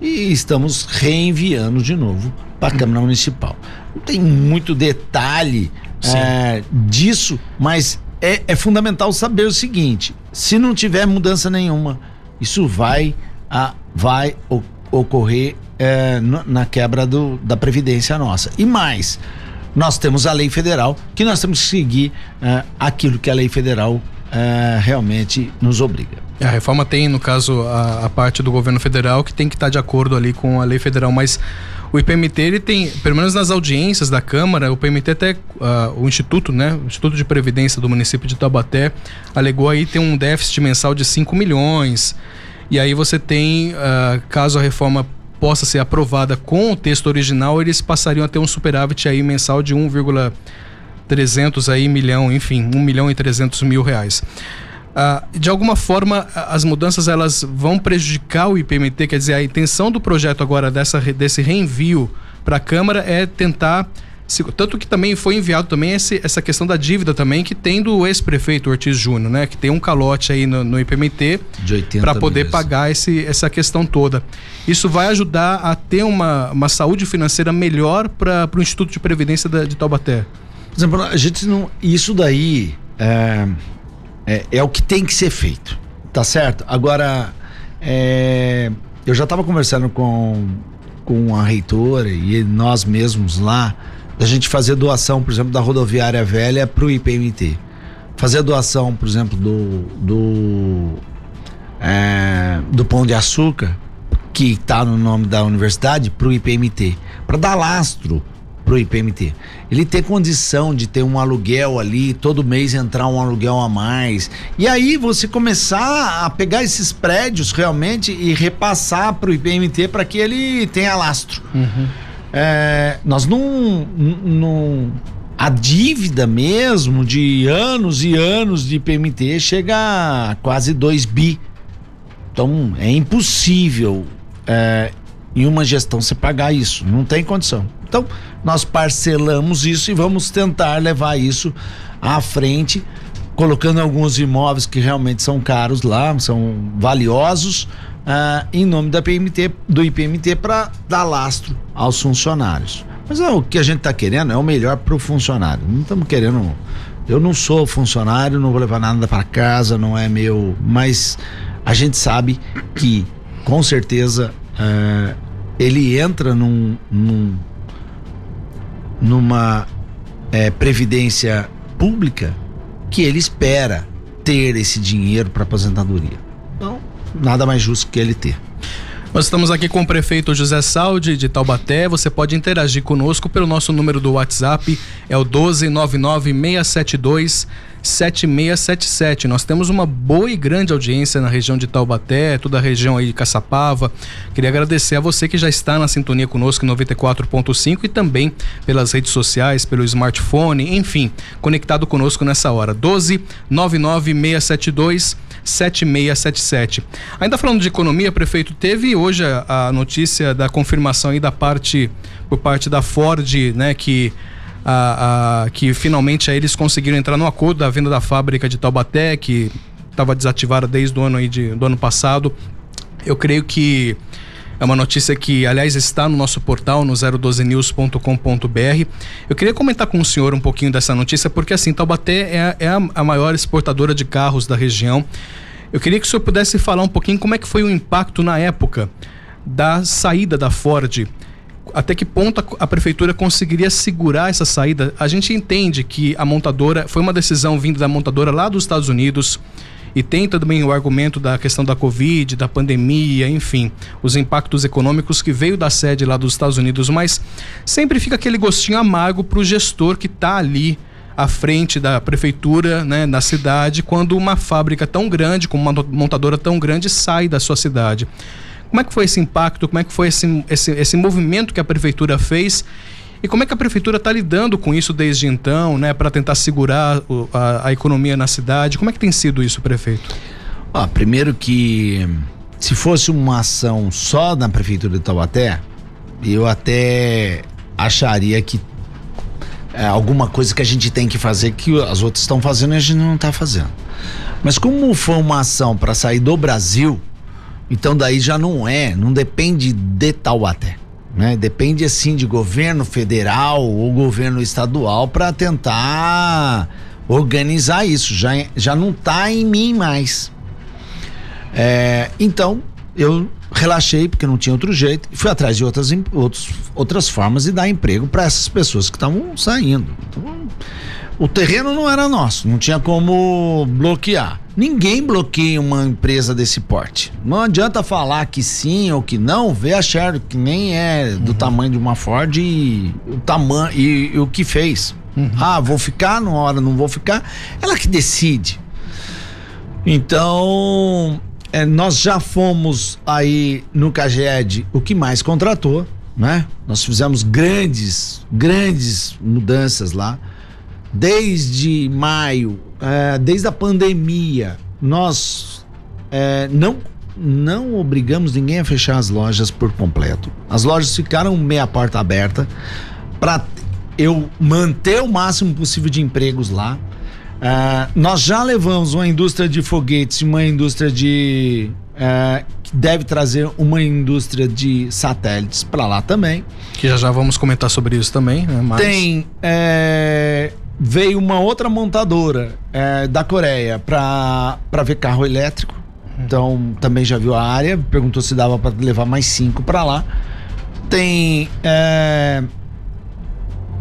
e 0.00 0.32
estamos 0.32 0.84
reenviando 0.84 1.82
de 1.82 1.94
novo 1.94 2.32
para 2.58 2.74
a 2.74 2.78
Câmara 2.78 3.00
Municipal. 3.00 3.56
Não 3.94 4.02
tem 4.02 4.20
muito 4.20 4.74
detalhe 4.74 5.70
é, 6.14 6.62
disso, 6.70 7.38
mas 7.58 7.98
é, 8.20 8.42
é, 8.46 8.56
fundamental 8.56 9.12
saber 9.12 9.46
o 9.46 9.52
seguinte: 9.52 10.14
se 10.32 10.58
não 10.58 10.74
tiver 10.74 11.06
mudança 11.06 11.50
nenhuma, 11.50 11.98
isso 12.40 12.66
vai, 12.66 13.14
a, 13.50 13.74
vai 13.94 14.36
o, 14.48 14.62
ocorrer 14.90 15.56
é, 15.78 16.20
na 16.20 16.64
quebra 16.64 17.06
do, 17.06 17.38
da 17.42 17.56
Previdência 17.56 18.18
nossa. 18.18 18.50
E 18.56 18.64
mais, 18.64 19.18
nós 19.74 19.98
temos 19.98 20.26
a 20.26 20.32
lei 20.32 20.48
federal 20.48 20.96
que 21.14 21.24
nós 21.24 21.40
temos 21.40 21.60
que 21.60 21.66
seguir 21.66 22.12
é, 22.40 22.62
aquilo 22.78 23.18
que 23.18 23.30
a 23.30 23.34
lei 23.34 23.48
federal 23.48 24.00
é, 24.32 24.78
realmente 24.80 25.52
nos 25.60 25.80
obriga. 25.80 26.18
A 26.40 26.48
reforma 26.48 26.84
tem, 26.84 27.08
no 27.08 27.18
caso, 27.18 27.62
a, 27.62 28.06
a, 28.06 28.10
parte 28.10 28.42
do 28.42 28.52
governo 28.52 28.78
federal 28.78 29.24
que 29.24 29.32
tem 29.32 29.48
que 29.48 29.56
estar 29.56 29.70
de 29.70 29.78
acordo 29.78 30.14
ali 30.14 30.34
com 30.34 30.60
a 30.60 30.64
lei 30.64 30.78
federal, 30.78 31.10
mas 31.10 31.40
o 31.90 31.98
IPMT 31.98 32.42
ele 32.42 32.60
tem, 32.60 32.90
pelo 33.02 33.16
menos 33.16 33.32
nas 33.32 33.50
audiências 33.50 34.10
da 34.10 34.20
Câmara, 34.20 34.70
o 34.70 34.74
IPMT 34.74 35.12
até 35.12 35.32
uh, 35.32 35.98
o 35.98 36.06
Instituto, 36.06 36.52
né, 36.52 36.74
o 36.74 36.86
Instituto 36.86 37.16
de 37.16 37.24
Previdência 37.24 37.80
do 37.80 37.88
município 37.88 38.28
de 38.28 38.36
Taubaté 38.36 38.92
alegou 39.34 39.70
aí 39.70 39.86
ter 39.86 39.98
um 39.98 40.14
déficit 40.16 40.60
mensal 40.60 40.94
de 40.94 41.04
5 41.04 41.34
milhões. 41.34 42.14
E 42.70 42.78
aí 42.78 42.92
você 42.92 43.18
tem, 43.18 43.72
uh, 43.72 44.20
caso 44.28 44.58
a 44.58 44.62
reforma 44.62 45.06
possa 45.40 45.64
ser 45.64 45.78
aprovada 45.78 46.36
com 46.36 46.72
o 46.72 46.76
texto 46.76 47.06
original, 47.06 47.62
eles 47.62 47.80
passariam 47.80 48.24
a 48.24 48.28
ter 48.28 48.38
um 48.38 48.46
superávit 48.46 49.08
aí 49.08 49.22
mensal 49.22 49.62
de 49.62 49.74
1,3 49.74 50.32
300 51.08 51.68
aí 51.68 51.88
milhão, 51.88 52.32
enfim, 52.32 52.70
1 52.74 52.80
milhão 52.80 53.10
e 53.10 53.14
300 53.14 53.62
mil 53.62 53.82
reais. 53.82 54.22
Ah, 54.94 55.24
de 55.30 55.50
alguma 55.50 55.76
forma, 55.76 56.26
as 56.34 56.64
mudanças 56.64 57.06
elas 57.06 57.44
vão 57.46 57.78
prejudicar 57.78 58.48
o 58.48 58.56
IPMT, 58.56 59.06
quer 59.06 59.18
dizer, 59.18 59.34
a 59.34 59.42
intenção 59.42 59.90
do 59.90 60.00
projeto 60.00 60.42
agora 60.42 60.70
dessa, 60.70 61.00
desse 61.00 61.42
reenvio 61.42 62.10
para 62.44 62.56
a 62.56 62.60
Câmara 62.60 63.04
é 63.06 63.26
tentar 63.26 63.88
tanto 64.56 64.76
que 64.76 64.86
também 64.86 65.14
foi 65.14 65.36
enviado 65.36 65.68
também 65.68 65.92
esse, 65.92 66.20
essa 66.22 66.42
questão 66.42 66.66
da 66.66 66.76
dívida 66.76 67.14
também 67.14 67.44
que 67.44 67.54
tem 67.54 67.80
do 67.80 68.06
ex-prefeito 68.06 68.68
Ortiz 68.68 68.98
Júnior, 68.98 69.30
né? 69.30 69.46
Que 69.46 69.56
tem 69.56 69.70
um 69.70 69.78
calote 69.78 70.32
aí 70.32 70.46
no, 70.46 70.64
no 70.64 70.80
IPMT 70.80 71.40
para 72.00 72.14
poder 72.14 72.50
pagar 72.50 72.90
esse, 72.90 73.24
essa 73.24 73.48
questão 73.48 73.86
toda. 73.86 74.22
Isso 74.66 74.88
vai 74.88 75.06
ajudar 75.08 75.56
a 75.56 75.76
ter 75.76 76.02
uma, 76.02 76.50
uma 76.50 76.68
saúde 76.68 77.06
financeira 77.06 77.52
melhor 77.52 78.08
para 78.08 78.50
o 78.56 78.60
Instituto 78.60 78.92
de 78.92 78.98
Previdência 78.98 79.48
da, 79.48 79.64
de 79.64 79.76
Taubaté. 79.76 80.26
Por 80.76 80.80
exemplo, 80.80 81.02
a 81.02 81.16
gente 81.16 81.46
não. 81.46 81.70
Isso 81.82 82.12
daí 82.12 82.74
é, 82.98 83.48
é, 84.26 84.46
é 84.52 84.62
o 84.62 84.68
que 84.68 84.82
tem 84.82 85.06
que 85.06 85.14
ser 85.14 85.30
feito. 85.30 85.78
Tá 86.12 86.22
certo? 86.22 86.66
Agora, 86.68 87.32
é, 87.80 88.70
eu 89.06 89.14
já 89.14 89.24
estava 89.24 89.42
conversando 89.42 89.88
com, 89.88 90.48
com 91.02 91.34
a 91.34 91.42
reitora 91.42 92.10
e 92.10 92.44
nós 92.44 92.84
mesmos 92.84 93.38
lá, 93.38 93.74
da 94.18 94.26
gente 94.26 94.48
fazer 94.48 94.74
doação, 94.74 95.22
por 95.22 95.32
exemplo, 95.32 95.50
da 95.50 95.60
rodoviária 95.60 96.22
velha 96.22 96.66
para 96.66 96.84
o 96.84 96.90
IPMT. 96.90 97.58
Fazer 98.18 98.42
doação, 98.42 98.94
por 98.94 99.08
exemplo, 99.08 99.34
do, 99.38 99.80
do, 99.96 100.94
é, 101.80 102.60
do 102.70 102.84
Pão 102.84 103.06
de 103.06 103.14
Açúcar, 103.14 103.74
que 104.30 104.52
está 104.52 104.84
no 104.84 104.98
nome 104.98 105.24
da 105.24 105.42
universidade, 105.42 106.10
para 106.10 106.28
o 106.28 106.32
IPMT. 106.34 106.98
Para 107.26 107.38
dar 107.38 107.54
lastro 107.54 108.22
pro 108.66 108.76
IPMT. 108.76 109.32
Ele 109.70 109.84
ter 109.84 110.02
condição 110.02 110.74
de 110.74 110.88
ter 110.88 111.04
um 111.04 111.18
aluguel 111.20 111.78
ali, 111.78 112.12
todo 112.12 112.42
mês 112.42 112.74
entrar 112.74 113.06
um 113.06 113.20
aluguel 113.20 113.58
a 113.60 113.68
mais. 113.68 114.28
E 114.58 114.66
aí 114.66 114.96
você 114.96 115.28
começar 115.28 116.24
a 116.24 116.28
pegar 116.28 116.64
esses 116.64 116.92
prédios 116.92 117.52
realmente 117.52 118.10
e 118.10 118.34
repassar 118.34 119.14
pro 119.14 119.32
IPMT 119.32 119.86
para 119.88 120.04
que 120.04 120.18
ele 120.18 120.66
tenha 120.66 120.96
lastro. 120.96 121.40
Uhum. 121.54 121.86
É, 122.32 122.98
nós 123.04 123.24
não, 123.24 123.86
não. 123.96 124.92
A 125.38 125.48
dívida 125.48 126.26
mesmo 126.26 127.04
de 127.04 127.46
anos 127.46 128.02
e 128.02 128.14
anos 128.16 128.66
de 128.66 128.76
IPMT 128.76 129.38
chega 129.38 129.76
a 129.76 130.36
quase 130.42 130.74
2 130.74 131.04
bi. 131.04 131.38
Então 132.32 132.74
é 132.78 132.90
impossível 132.90 134.04
é, 134.46 134.90
em 135.36 135.46
uma 135.46 135.64
gestão 135.64 136.00
você 136.00 136.14
pagar 136.14 136.52
isso. 136.52 136.84
Não 136.84 137.04
tem 137.04 137.22
condição. 137.22 137.75
Então, 137.88 138.04
nós 138.44 138.64
parcelamos 138.64 139.64
isso 139.64 139.90
e 139.90 139.94
vamos 139.94 140.30
tentar 140.30 140.80
levar 140.82 141.16
isso 141.16 141.52
à 142.00 142.20
frente, 142.20 142.84
colocando 143.34 143.80
alguns 143.80 144.18
imóveis 144.18 144.66
que 144.66 144.80
realmente 144.80 145.22
são 145.22 145.40
caros 145.40 145.82
lá, 145.82 146.18
são 146.18 146.54
valiosos, 146.78 147.68
uh, 148.06 148.46
em 148.52 148.64
nome 148.64 148.90
da 148.90 149.02
PMT, 149.02 149.52
do 149.68 149.84
IPMT 149.84 150.36
para 150.36 150.70
dar 150.88 151.04
lastro 151.04 151.56
aos 151.74 152.00
funcionários. 152.00 152.84
Mas 153.08 153.20
é, 153.20 153.28
o 153.28 153.42
que 153.42 153.58
a 153.58 153.62
gente 153.62 153.78
está 153.78 153.92
querendo 153.92 154.32
é 154.32 154.36
o 154.36 154.42
melhor 154.42 154.76
para 154.78 154.94
o 154.94 154.98
funcionário. 154.98 155.62
Não 155.68 155.82
estamos 155.82 156.08
querendo. 156.08 156.52
Eu 157.08 157.20
não 157.20 157.32
sou 157.32 157.66
funcionário, 157.66 158.40
não 158.40 158.50
vou 158.50 158.60
levar 158.60 158.80
nada 158.80 159.06
para 159.06 159.22
casa, 159.22 159.78
não 159.78 159.96
é 159.96 160.08
meu. 160.08 160.56
Mas 160.60 161.16
a 161.64 161.72
gente 161.72 161.96
sabe 161.96 162.40
que, 162.74 163.06
com 163.44 163.62
certeza, 163.62 164.34
uh, 164.58 165.16
ele 165.58 165.98
entra 165.98 166.34
num, 166.34 166.76
num 166.90 167.36
numa 169.00 169.66
é, 170.32 170.50
previdência 170.50 171.48
pública 171.78 172.34
que 172.90 173.02
ele 173.02 173.18
espera 173.18 173.86
ter 174.24 174.56
esse 174.56 174.80
dinheiro 174.80 175.30
para 175.30 175.44
aposentadoria. 175.44 176.18
Então, 176.56 176.80
nada 177.14 177.46
mais 177.46 177.62
justo 177.62 177.88
que 177.90 178.00
ele 178.00 178.14
ter. 178.14 178.36
Nós 179.14 179.26
estamos 179.26 179.50
aqui 179.50 179.68
com 179.68 179.80
o 179.80 179.86
prefeito 179.86 180.34
José 180.34 180.60
Saldi 180.60 181.16
de 181.16 181.28
Taubaté. 181.28 181.88
Você 181.88 182.10
pode 182.10 182.36
interagir 182.36 182.82
conosco 182.82 183.28
pelo 183.28 183.46
nosso 183.46 183.72
número 183.72 184.00
do 184.00 184.12
WhatsApp, 184.12 184.78
é 185.08 185.16
o 185.16 185.24
1299672 185.24 187.46
7677. 187.82 189.28
Nós 189.28 189.44
temos 189.44 189.68
uma 189.68 189.86
boa 189.86 190.30
e 190.30 190.36
grande 190.36 190.72
audiência 190.72 191.20
na 191.20 191.28
região 191.28 191.56
de 191.56 191.66
Taubaté, 191.66 192.38
toda 192.38 192.58
a 192.58 192.60
região 192.60 192.96
aí 192.96 193.06
de 193.06 193.12
Caçapava. 193.12 193.92
Queria 194.34 194.50
agradecer 194.50 194.96
a 194.96 195.00
você 195.00 195.28
que 195.28 195.38
já 195.38 195.48
está 195.48 195.78
na 195.78 195.88
sintonia 195.88 196.26
conosco 196.26 196.64
em 196.64 196.68
94.5 196.68 197.80
e 197.84 197.88
também 197.88 198.32
pelas 198.64 198.92
redes 198.92 199.10
sociais, 199.10 199.64
pelo 199.64 199.84
smartphone, 199.84 200.76
enfim, 200.76 201.10
conectado 201.40 201.86
conosco 201.86 202.24
nessa 202.24 202.50
hora. 202.50 202.74
12 202.74 203.20
99672 203.50 205.16
7677. 205.44 206.82
Ainda 207.20 207.38
falando 207.38 207.60
de 207.60 207.68
economia, 207.68 208.10
prefeito, 208.10 208.52
teve 208.52 208.96
hoje 208.96 209.24
a, 209.24 209.68
a 209.68 209.72
notícia 209.72 210.34
da 210.34 210.48
confirmação 210.48 211.12
aí 211.12 211.20
da 211.20 211.30
parte 211.30 211.90
por 212.28 212.38
parte 212.38 212.68
da 212.68 212.82
Ford, 212.82 213.32
né, 213.54 213.72
que 213.72 214.12
a, 214.68 215.44
a, 215.44 215.50
que 215.50 215.72
finalmente 215.72 216.28
eles 216.28 216.56
conseguiram 216.56 216.98
entrar 216.98 217.16
no 217.16 217.24
acordo 217.24 217.58
da 217.58 217.70
venda 217.70 217.88
da 217.88 218.00
fábrica 218.00 218.48
de 218.48 218.58
Taubaté, 218.58 219.16
que 219.16 219.52
estava 219.88 220.12
desativada 220.12 220.66
desde 220.66 220.98
o 220.98 221.02
ano, 221.04 221.18
aí 221.18 221.28
de, 221.28 221.50
do 221.54 221.66
ano 221.66 221.76
passado. 221.76 222.34
Eu 223.06 223.14
creio 223.14 223.44
que 223.44 223.96
é 224.58 224.64
uma 224.64 224.74
notícia 224.74 225.14
que, 225.14 225.46
aliás, 225.46 225.76
está 225.76 226.08
no 226.08 226.16
nosso 226.16 226.40
portal, 226.40 226.84
no 226.84 226.94
012news.com.br. 226.94 228.88
Eu 229.30 229.36
queria 229.36 229.54
comentar 229.54 229.86
com 229.86 230.00
o 230.00 230.04
senhor 230.04 230.34
um 230.34 230.40
pouquinho 230.40 230.72
dessa 230.72 230.96
notícia, 230.96 231.30
porque 231.30 231.54
assim, 231.54 231.72
Taubaté 231.72 232.22
é, 232.22 232.56
é 232.58 232.68
a, 232.68 232.82
a 232.92 233.04
maior 233.04 233.36
exportadora 233.36 233.94
de 233.94 234.04
carros 234.04 234.48
da 234.48 234.56
região. 234.56 235.04
Eu 235.72 235.78
queria 235.78 236.00
que 236.00 236.06
o 236.06 236.10
senhor 236.10 236.22
pudesse 236.22 236.58
falar 236.58 236.82
um 236.82 236.88
pouquinho 236.88 237.20
como 237.20 237.36
é 237.36 237.38
que 237.38 237.46
foi 237.46 237.62
o 237.62 237.70
impacto 237.70 238.20
na 238.20 238.36
época 238.36 238.90
da 239.44 239.84
saída 239.84 240.36
da 240.36 240.50
Ford 240.50 241.06
até 241.74 241.94
que 241.94 242.04
ponto 242.04 242.40
a, 242.40 242.64
a, 242.64 242.66
prefeitura 242.66 243.12
conseguiria 243.12 243.70
segurar 243.70 244.30
essa 244.30 244.44
saída? 244.44 244.94
A 244.98 245.08
gente 245.08 245.32
entende 245.32 245.82
que 245.84 246.14
a 246.18 246.24
montadora 246.24 246.86
foi 246.88 247.02
uma 247.02 247.12
decisão 247.12 247.58
vinda 247.58 247.78
da 247.78 247.88
montadora 247.88 248.30
lá 248.30 248.48
dos 248.48 248.64
Estados 248.64 248.88
Unidos 248.88 249.38
e 249.94 250.02
tem 250.02 250.28
também 250.28 250.62
o 250.62 250.70
argumento 250.70 251.18
da 251.18 251.38
questão 251.38 251.64
da 251.64 251.74
Covid, 251.74 252.36
da 252.36 252.46
pandemia, 252.46 253.28
enfim, 253.28 253.72
os 254.02 254.14
impactos 254.14 254.62
econômicos 254.62 255.22
que 255.22 255.32
veio 255.32 255.56
da 255.56 255.70
sede 255.70 256.04
lá 256.04 256.18
dos 256.18 256.34
Estados 256.34 256.58
Unidos, 256.58 256.90
mas 256.90 257.20
sempre 257.64 257.98
fica 257.98 258.16
aquele 258.16 258.36
gostinho 258.36 258.78
amargo 258.78 259.24
para 259.24 259.38
o 259.38 259.44
gestor 259.44 259.96
que 259.96 260.06
está 260.06 260.36
ali 260.36 260.78
à 261.16 261.26
frente 261.26 261.80
da 261.80 261.98
prefeitura, 261.98 262.84
né, 262.84 263.06
na 263.06 263.22
cidade, 263.22 263.82
quando 263.82 264.18
uma 264.18 264.36
fábrica 264.36 264.86
tão 264.86 265.08
grande, 265.08 265.48
com 265.48 265.56
uma 265.56 265.72
montadora 265.72 266.36
tão 266.36 266.58
grande, 266.58 266.90
sai 266.90 267.26
da 267.26 267.40
sua 267.40 267.56
cidade. 267.56 268.06
Como 268.68 268.80
é 268.80 268.84
que 268.84 268.92
foi 268.92 269.04
esse 269.04 269.20
impacto? 269.20 269.68
Como 269.68 269.78
é 269.78 269.84
que 269.84 269.92
foi 269.92 270.08
esse, 270.08 270.44
esse, 270.48 270.70
esse 270.72 270.96
movimento 270.96 271.54
que 271.54 271.60
a 271.60 271.64
prefeitura 271.64 272.18
fez? 272.18 272.64
E 273.22 273.28
como 273.28 273.42
é 273.42 273.46
que 273.46 273.54
a 273.54 273.56
prefeitura 273.56 273.96
está 273.96 274.12
lidando 274.12 274.58
com 274.58 274.74
isso 274.74 274.92
desde 274.92 275.26
então, 275.26 275.78
né, 275.78 275.94
para 275.94 276.10
tentar 276.10 276.34
segurar 276.34 277.00
o, 277.08 277.28
a, 277.32 277.68
a, 277.68 277.72
economia 277.72 278.16
na 278.16 278.26
cidade? 278.26 278.76
Como 278.78 278.90
é 278.90 278.92
que 278.92 278.98
tem 278.98 279.10
sido 279.10 279.42
isso, 279.42 279.60
prefeito? 279.60 280.14
Ó, 280.72 280.86
primeiro 280.86 281.32
que 281.32 282.06
se 282.60 282.74
fosse 282.74 283.10
uma 283.10 283.40
ação 283.40 283.90
só 283.90 284.36
na 284.36 284.48
prefeitura 284.48 284.94
de 284.94 285.00
Taubaté, 285.00 285.60
eu 286.22 286.46
até 286.46 287.42
acharia 287.76 288.40
que 288.42 288.60
é 289.72 289.86
alguma 289.86 290.26
coisa 290.28 290.54
que 290.54 290.62
a 290.62 290.64
gente 290.64 290.90
tem 290.90 291.06
que 291.06 291.18
fazer 291.18 291.50
que 291.52 291.78
as 291.82 292.02
outras 292.02 292.22
estão 292.22 292.40
fazendo 292.40 292.74
e 292.74 292.76
a 292.76 292.80
gente 292.80 292.96
não 292.96 293.14
está 293.14 293.30
fazendo. 293.30 293.70
Mas 294.42 294.58
como 294.58 294.92
foi 294.94 295.16
uma 295.16 295.40
ação 295.40 295.76
para 295.76 295.94
sair 295.94 296.18
do 296.18 296.36
Brasil, 296.36 297.00
então 297.70 297.96
daí 297.96 298.20
já 298.20 298.38
não 298.38 298.66
é, 298.66 298.94
não 298.94 299.12
depende 299.12 299.72
de 299.72 300.12
Taubaté. 300.12 300.76
Né? 301.16 301.36
Depende 301.36 301.84
assim 301.84 302.14
de 302.14 302.26
governo 302.26 302.84
federal 302.84 303.62
ou 303.62 303.90
governo 303.92 304.40
estadual 304.40 305.08
para 305.08 305.32
tentar 305.32 306.68
organizar 307.08 307.86
isso. 307.86 308.14
Já, 308.14 308.32
já 308.54 308.76
não 308.76 308.90
está 308.90 309.32
em 309.32 309.44
mim 309.44 309.72
mais. 309.72 310.30
É, 311.54 312.10
então 312.20 312.62
eu 312.94 313.30
relaxei 313.50 314.08
porque 314.08 314.26
não 314.26 314.36
tinha 314.36 314.52
outro 314.52 314.72
jeito 314.72 315.08
e 315.10 315.16
fui 315.16 315.30
atrás 315.30 315.56
de 315.56 315.64
outras, 315.64 315.90
outros, 316.12 316.50
outras 316.74 317.08
formas 317.08 317.44
de 317.44 317.52
dar 317.52 317.66
emprego 317.68 318.06
para 318.06 318.24
essas 318.24 318.48
pessoas 318.48 318.90
que 318.90 318.96
estavam 318.96 319.36
saindo. 319.36 319.96
Então, 320.10 320.46
o 321.18 321.26
terreno 321.26 321.72
não 321.74 321.88
era 321.88 322.08
nosso, 322.08 322.46
não 322.48 322.58
tinha 322.58 322.78
como 322.78 323.66
bloquear. 323.66 324.40
Ninguém 324.56 325.02
bloqueia 325.02 325.60
uma 325.60 325.84
empresa 325.84 326.34
desse 326.34 326.60
porte. 326.60 327.12
Não 327.24 327.42
adianta 327.42 327.82
falar 327.82 328.24
que 328.26 328.42
sim 328.42 328.90
ou 328.90 329.02
que 329.02 329.18
não, 329.18 329.52
vê 329.52 329.74
a 329.74 329.82
Sherry, 329.82 330.20
que 330.20 330.36
nem 330.36 330.74
é 330.74 331.10
do 331.10 331.32
uhum. 331.32 331.34
tamanho 331.38 331.72
de 331.72 331.78
uma 331.78 331.94
Ford 331.94 332.34
e 332.36 332.94
o 333.06 333.18
tamanho 333.18 333.70
e, 333.78 334.14
e, 334.14 334.18
o 334.18 334.26
que 334.26 334.44
fez. 334.44 334.94
Uhum. 335.14 335.30
Ah, 335.38 335.60
vou 335.60 335.78
ficar 335.78 336.20
numa 336.20 336.38
hora, 336.38 336.60
não 336.60 336.74
vou 336.74 336.88
ficar. 336.88 337.22
Ela 337.60 337.76
que 337.76 337.86
decide. 337.86 338.58
Então, 339.84 341.20
é, 341.52 341.64
nós 341.64 341.98
já 341.98 342.18
fomos 342.18 342.98
aí 343.06 343.62
no 343.72 343.92
Caged 343.92 344.66
o 344.72 344.80
que 344.80 344.94
mais 344.94 345.22
contratou, 345.22 345.86
né? 346.16 346.46
Nós 346.66 346.82
fizemos 346.84 347.22
grandes, 347.22 348.26
grandes 348.32 349.16
mudanças 349.20 349.92
lá. 349.92 350.18
Desde 350.98 351.88
maio 351.88 352.58
é, 352.80 353.18
desde 353.18 353.46
a 353.46 353.52
pandemia, 353.52 354.56
nós 354.80 355.66
é, 356.10 356.48
não, 356.50 356.76
não 357.16 357.78
obrigamos 357.78 358.34
ninguém 358.34 358.58
a 358.60 358.64
fechar 358.64 358.98
as 358.98 359.08
lojas 359.08 359.50
por 359.50 359.72
completo. 359.72 360.30
As 360.48 360.64
lojas 360.64 360.94
ficaram 360.94 361.36
meia 361.36 361.66
porta 361.66 361.98
aberta 361.98 362.46
para 363.18 363.44
eu 363.96 364.28
manter 364.38 365.02
o 365.02 365.08
máximo 365.08 365.54
possível 365.54 365.88
de 365.88 366.02
empregos 366.02 366.50
lá. 366.50 366.78
É, 367.40 367.88
nós 367.94 368.20
já 368.20 368.42
levamos 368.42 368.94
uma 368.94 369.06
indústria 369.06 369.48
de 369.48 369.62
foguetes, 369.62 370.22
uma 370.22 370.44
indústria 370.44 370.90
de 370.90 371.70
é, 371.94 372.44
que 372.62 372.76
deve 372.76 373.04
trazer 373.04 373.48
uma 373.56 373.82
indústria 373.82 374.46
de 374.46 374.88
satélites 374.90 375.64
para 375.64 375.86
lá 375.86 376.02
também. 376.02 376.44
Que 376.74 376.88
já 376.88 376.96
já 376.96 377.10
vamos 377.10 377.38
comentar 377.38 377.70
sobre 377.70 377.96
isso 377.96 378.12
também. 378.12 378.46
Né? 378.46 378.60
Mas... 378.62 378.80
Tem 378.80 379.26
é, 379.42 380.52
veio 380.78 381.18
uma 381.18 381.40
outra 381.40 381.68
montadora 381.68 382.54
é, 382.72 383.06
da 383.06 383.24
Coreia 383.24 383.78
para 383.78 384.58
ver 384.84 384.96
carro 384.96 385.24
elétrico. 385.24 385.74
Então 386.18 386.74
também 386.80 387.04
já 387.04 387.18
viu 387.18 387.34
a 387.34 387.42
área, 387.42 387.76
perguntou 387.76 388.22
se 388.22 388.34
dava 388.34 388.58
para 388.58 388.74
levar 388.78 389.04
mais 389.04 389.26
cinco 389.26 389.62
para 389.62 389.84
lá. 389.84 390.04
Tem 390.88 391.48
é, 391.62 392.42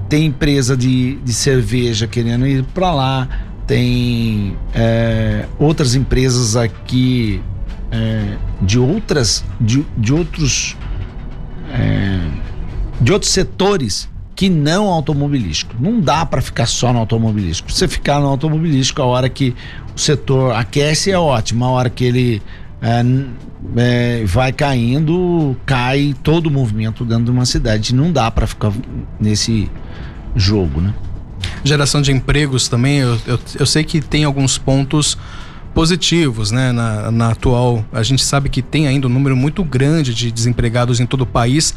tem 0.10 0.26
empresa 0.26 0.76
de, 0.76 1.16
de 1.18 1.34
cerveja 1.34 2.08
querendo 2.08 2.46
ir 2.46 2.64
para 2.74 2.94
lá. 2.94 3.28
Tem 3.66 4.56
é, 4.74 5.46
outras 5.58 5.96
empresas 5.96 6.56
aqui 6.56 7.42
é, 7.92 8.38
de 8.62 8.78
outras 8.78 9.44
de, 9.60 9.86
de 9.98 10.14
outros 10.14 10.78
é, 11.74 12.20
de 13.02 13.12
outros 13.12 13.32
setores 13.32 14.10
que 14.36 14.50
não 14.50 14.88
automobilístico. 14.88 15.76
Não 15.80 16.00
dá 16.00 16.26
para 16.26 16.42
ficar 16.42 16.66
só 16.66 16.92
no 16.92 17.00
automobilístico. 17.00 17.72
Você 17.72 17.88
ficar 17.88 18.20
no 18.20 18.28
automobilístico 18.28 19.02
a 19.02 19.06
hora 19.06 19.30
que 19.30 19.56
o 19.96 20.00
setor 20.00 20.54
aquece 20.54 21.10
é 21.10 21.18
ótimo, 21.18 21.64
a 21.64 21.70
hora 21.70 21.90
que 21.90 22.04
ele 22.04 22.42
é, 22.82 23.02
é, 23.78 24.26
vai 24.26 24.52
caindo, 24.52 25.56
cai 25.66 26.14
todo 26.22 26.48
o 26.48 26.52
movimento 26.52 27.06
dentro 27.06 27.26
de 27.26 27.32
uma 27.32 27.46
cidade. 27.46 27.96
Não 27.96 28.12
dá 28.12 28.30
para 28.30 28.46
ficar 28.46 28.74
nesse 29.20 29.72
jogo, 30.36 30.82
né? 30.82 30.94
Geração 31.64 32.02
de 32.02 32.12
empregos 32.12 32.68
também, 32.68 32.98
eu, 32.98 33.18
eu, 33.26 33.40
eu 33.60 33.66
sei 33.66 33.84
que 33.84 34.02
tem 34.02 34.24
alguns 34.24 34.58
pontos 34.58 35.18
positivos, 35.74 36.52
né? 36.52 36.72
Na, 36.72 37.12
na, 37.12 37.32
atual, 37.32 37.86
a 37.92 38.02
gente 38.02 38.24
sabe 38.24 38.50
que 38.50 38.62
tem 38.62 38.88
ainda 38.88 39.08
um 39.08 39.10
número 39.10 39.36
muito 39.36 39.64
grande 39.64 40.14
de 40.14 40.32
desempregados 40.32 41.00
em 41.00 41.06
todo 41.06 41.22
o 41.22 41.26
país, 41.26 41.76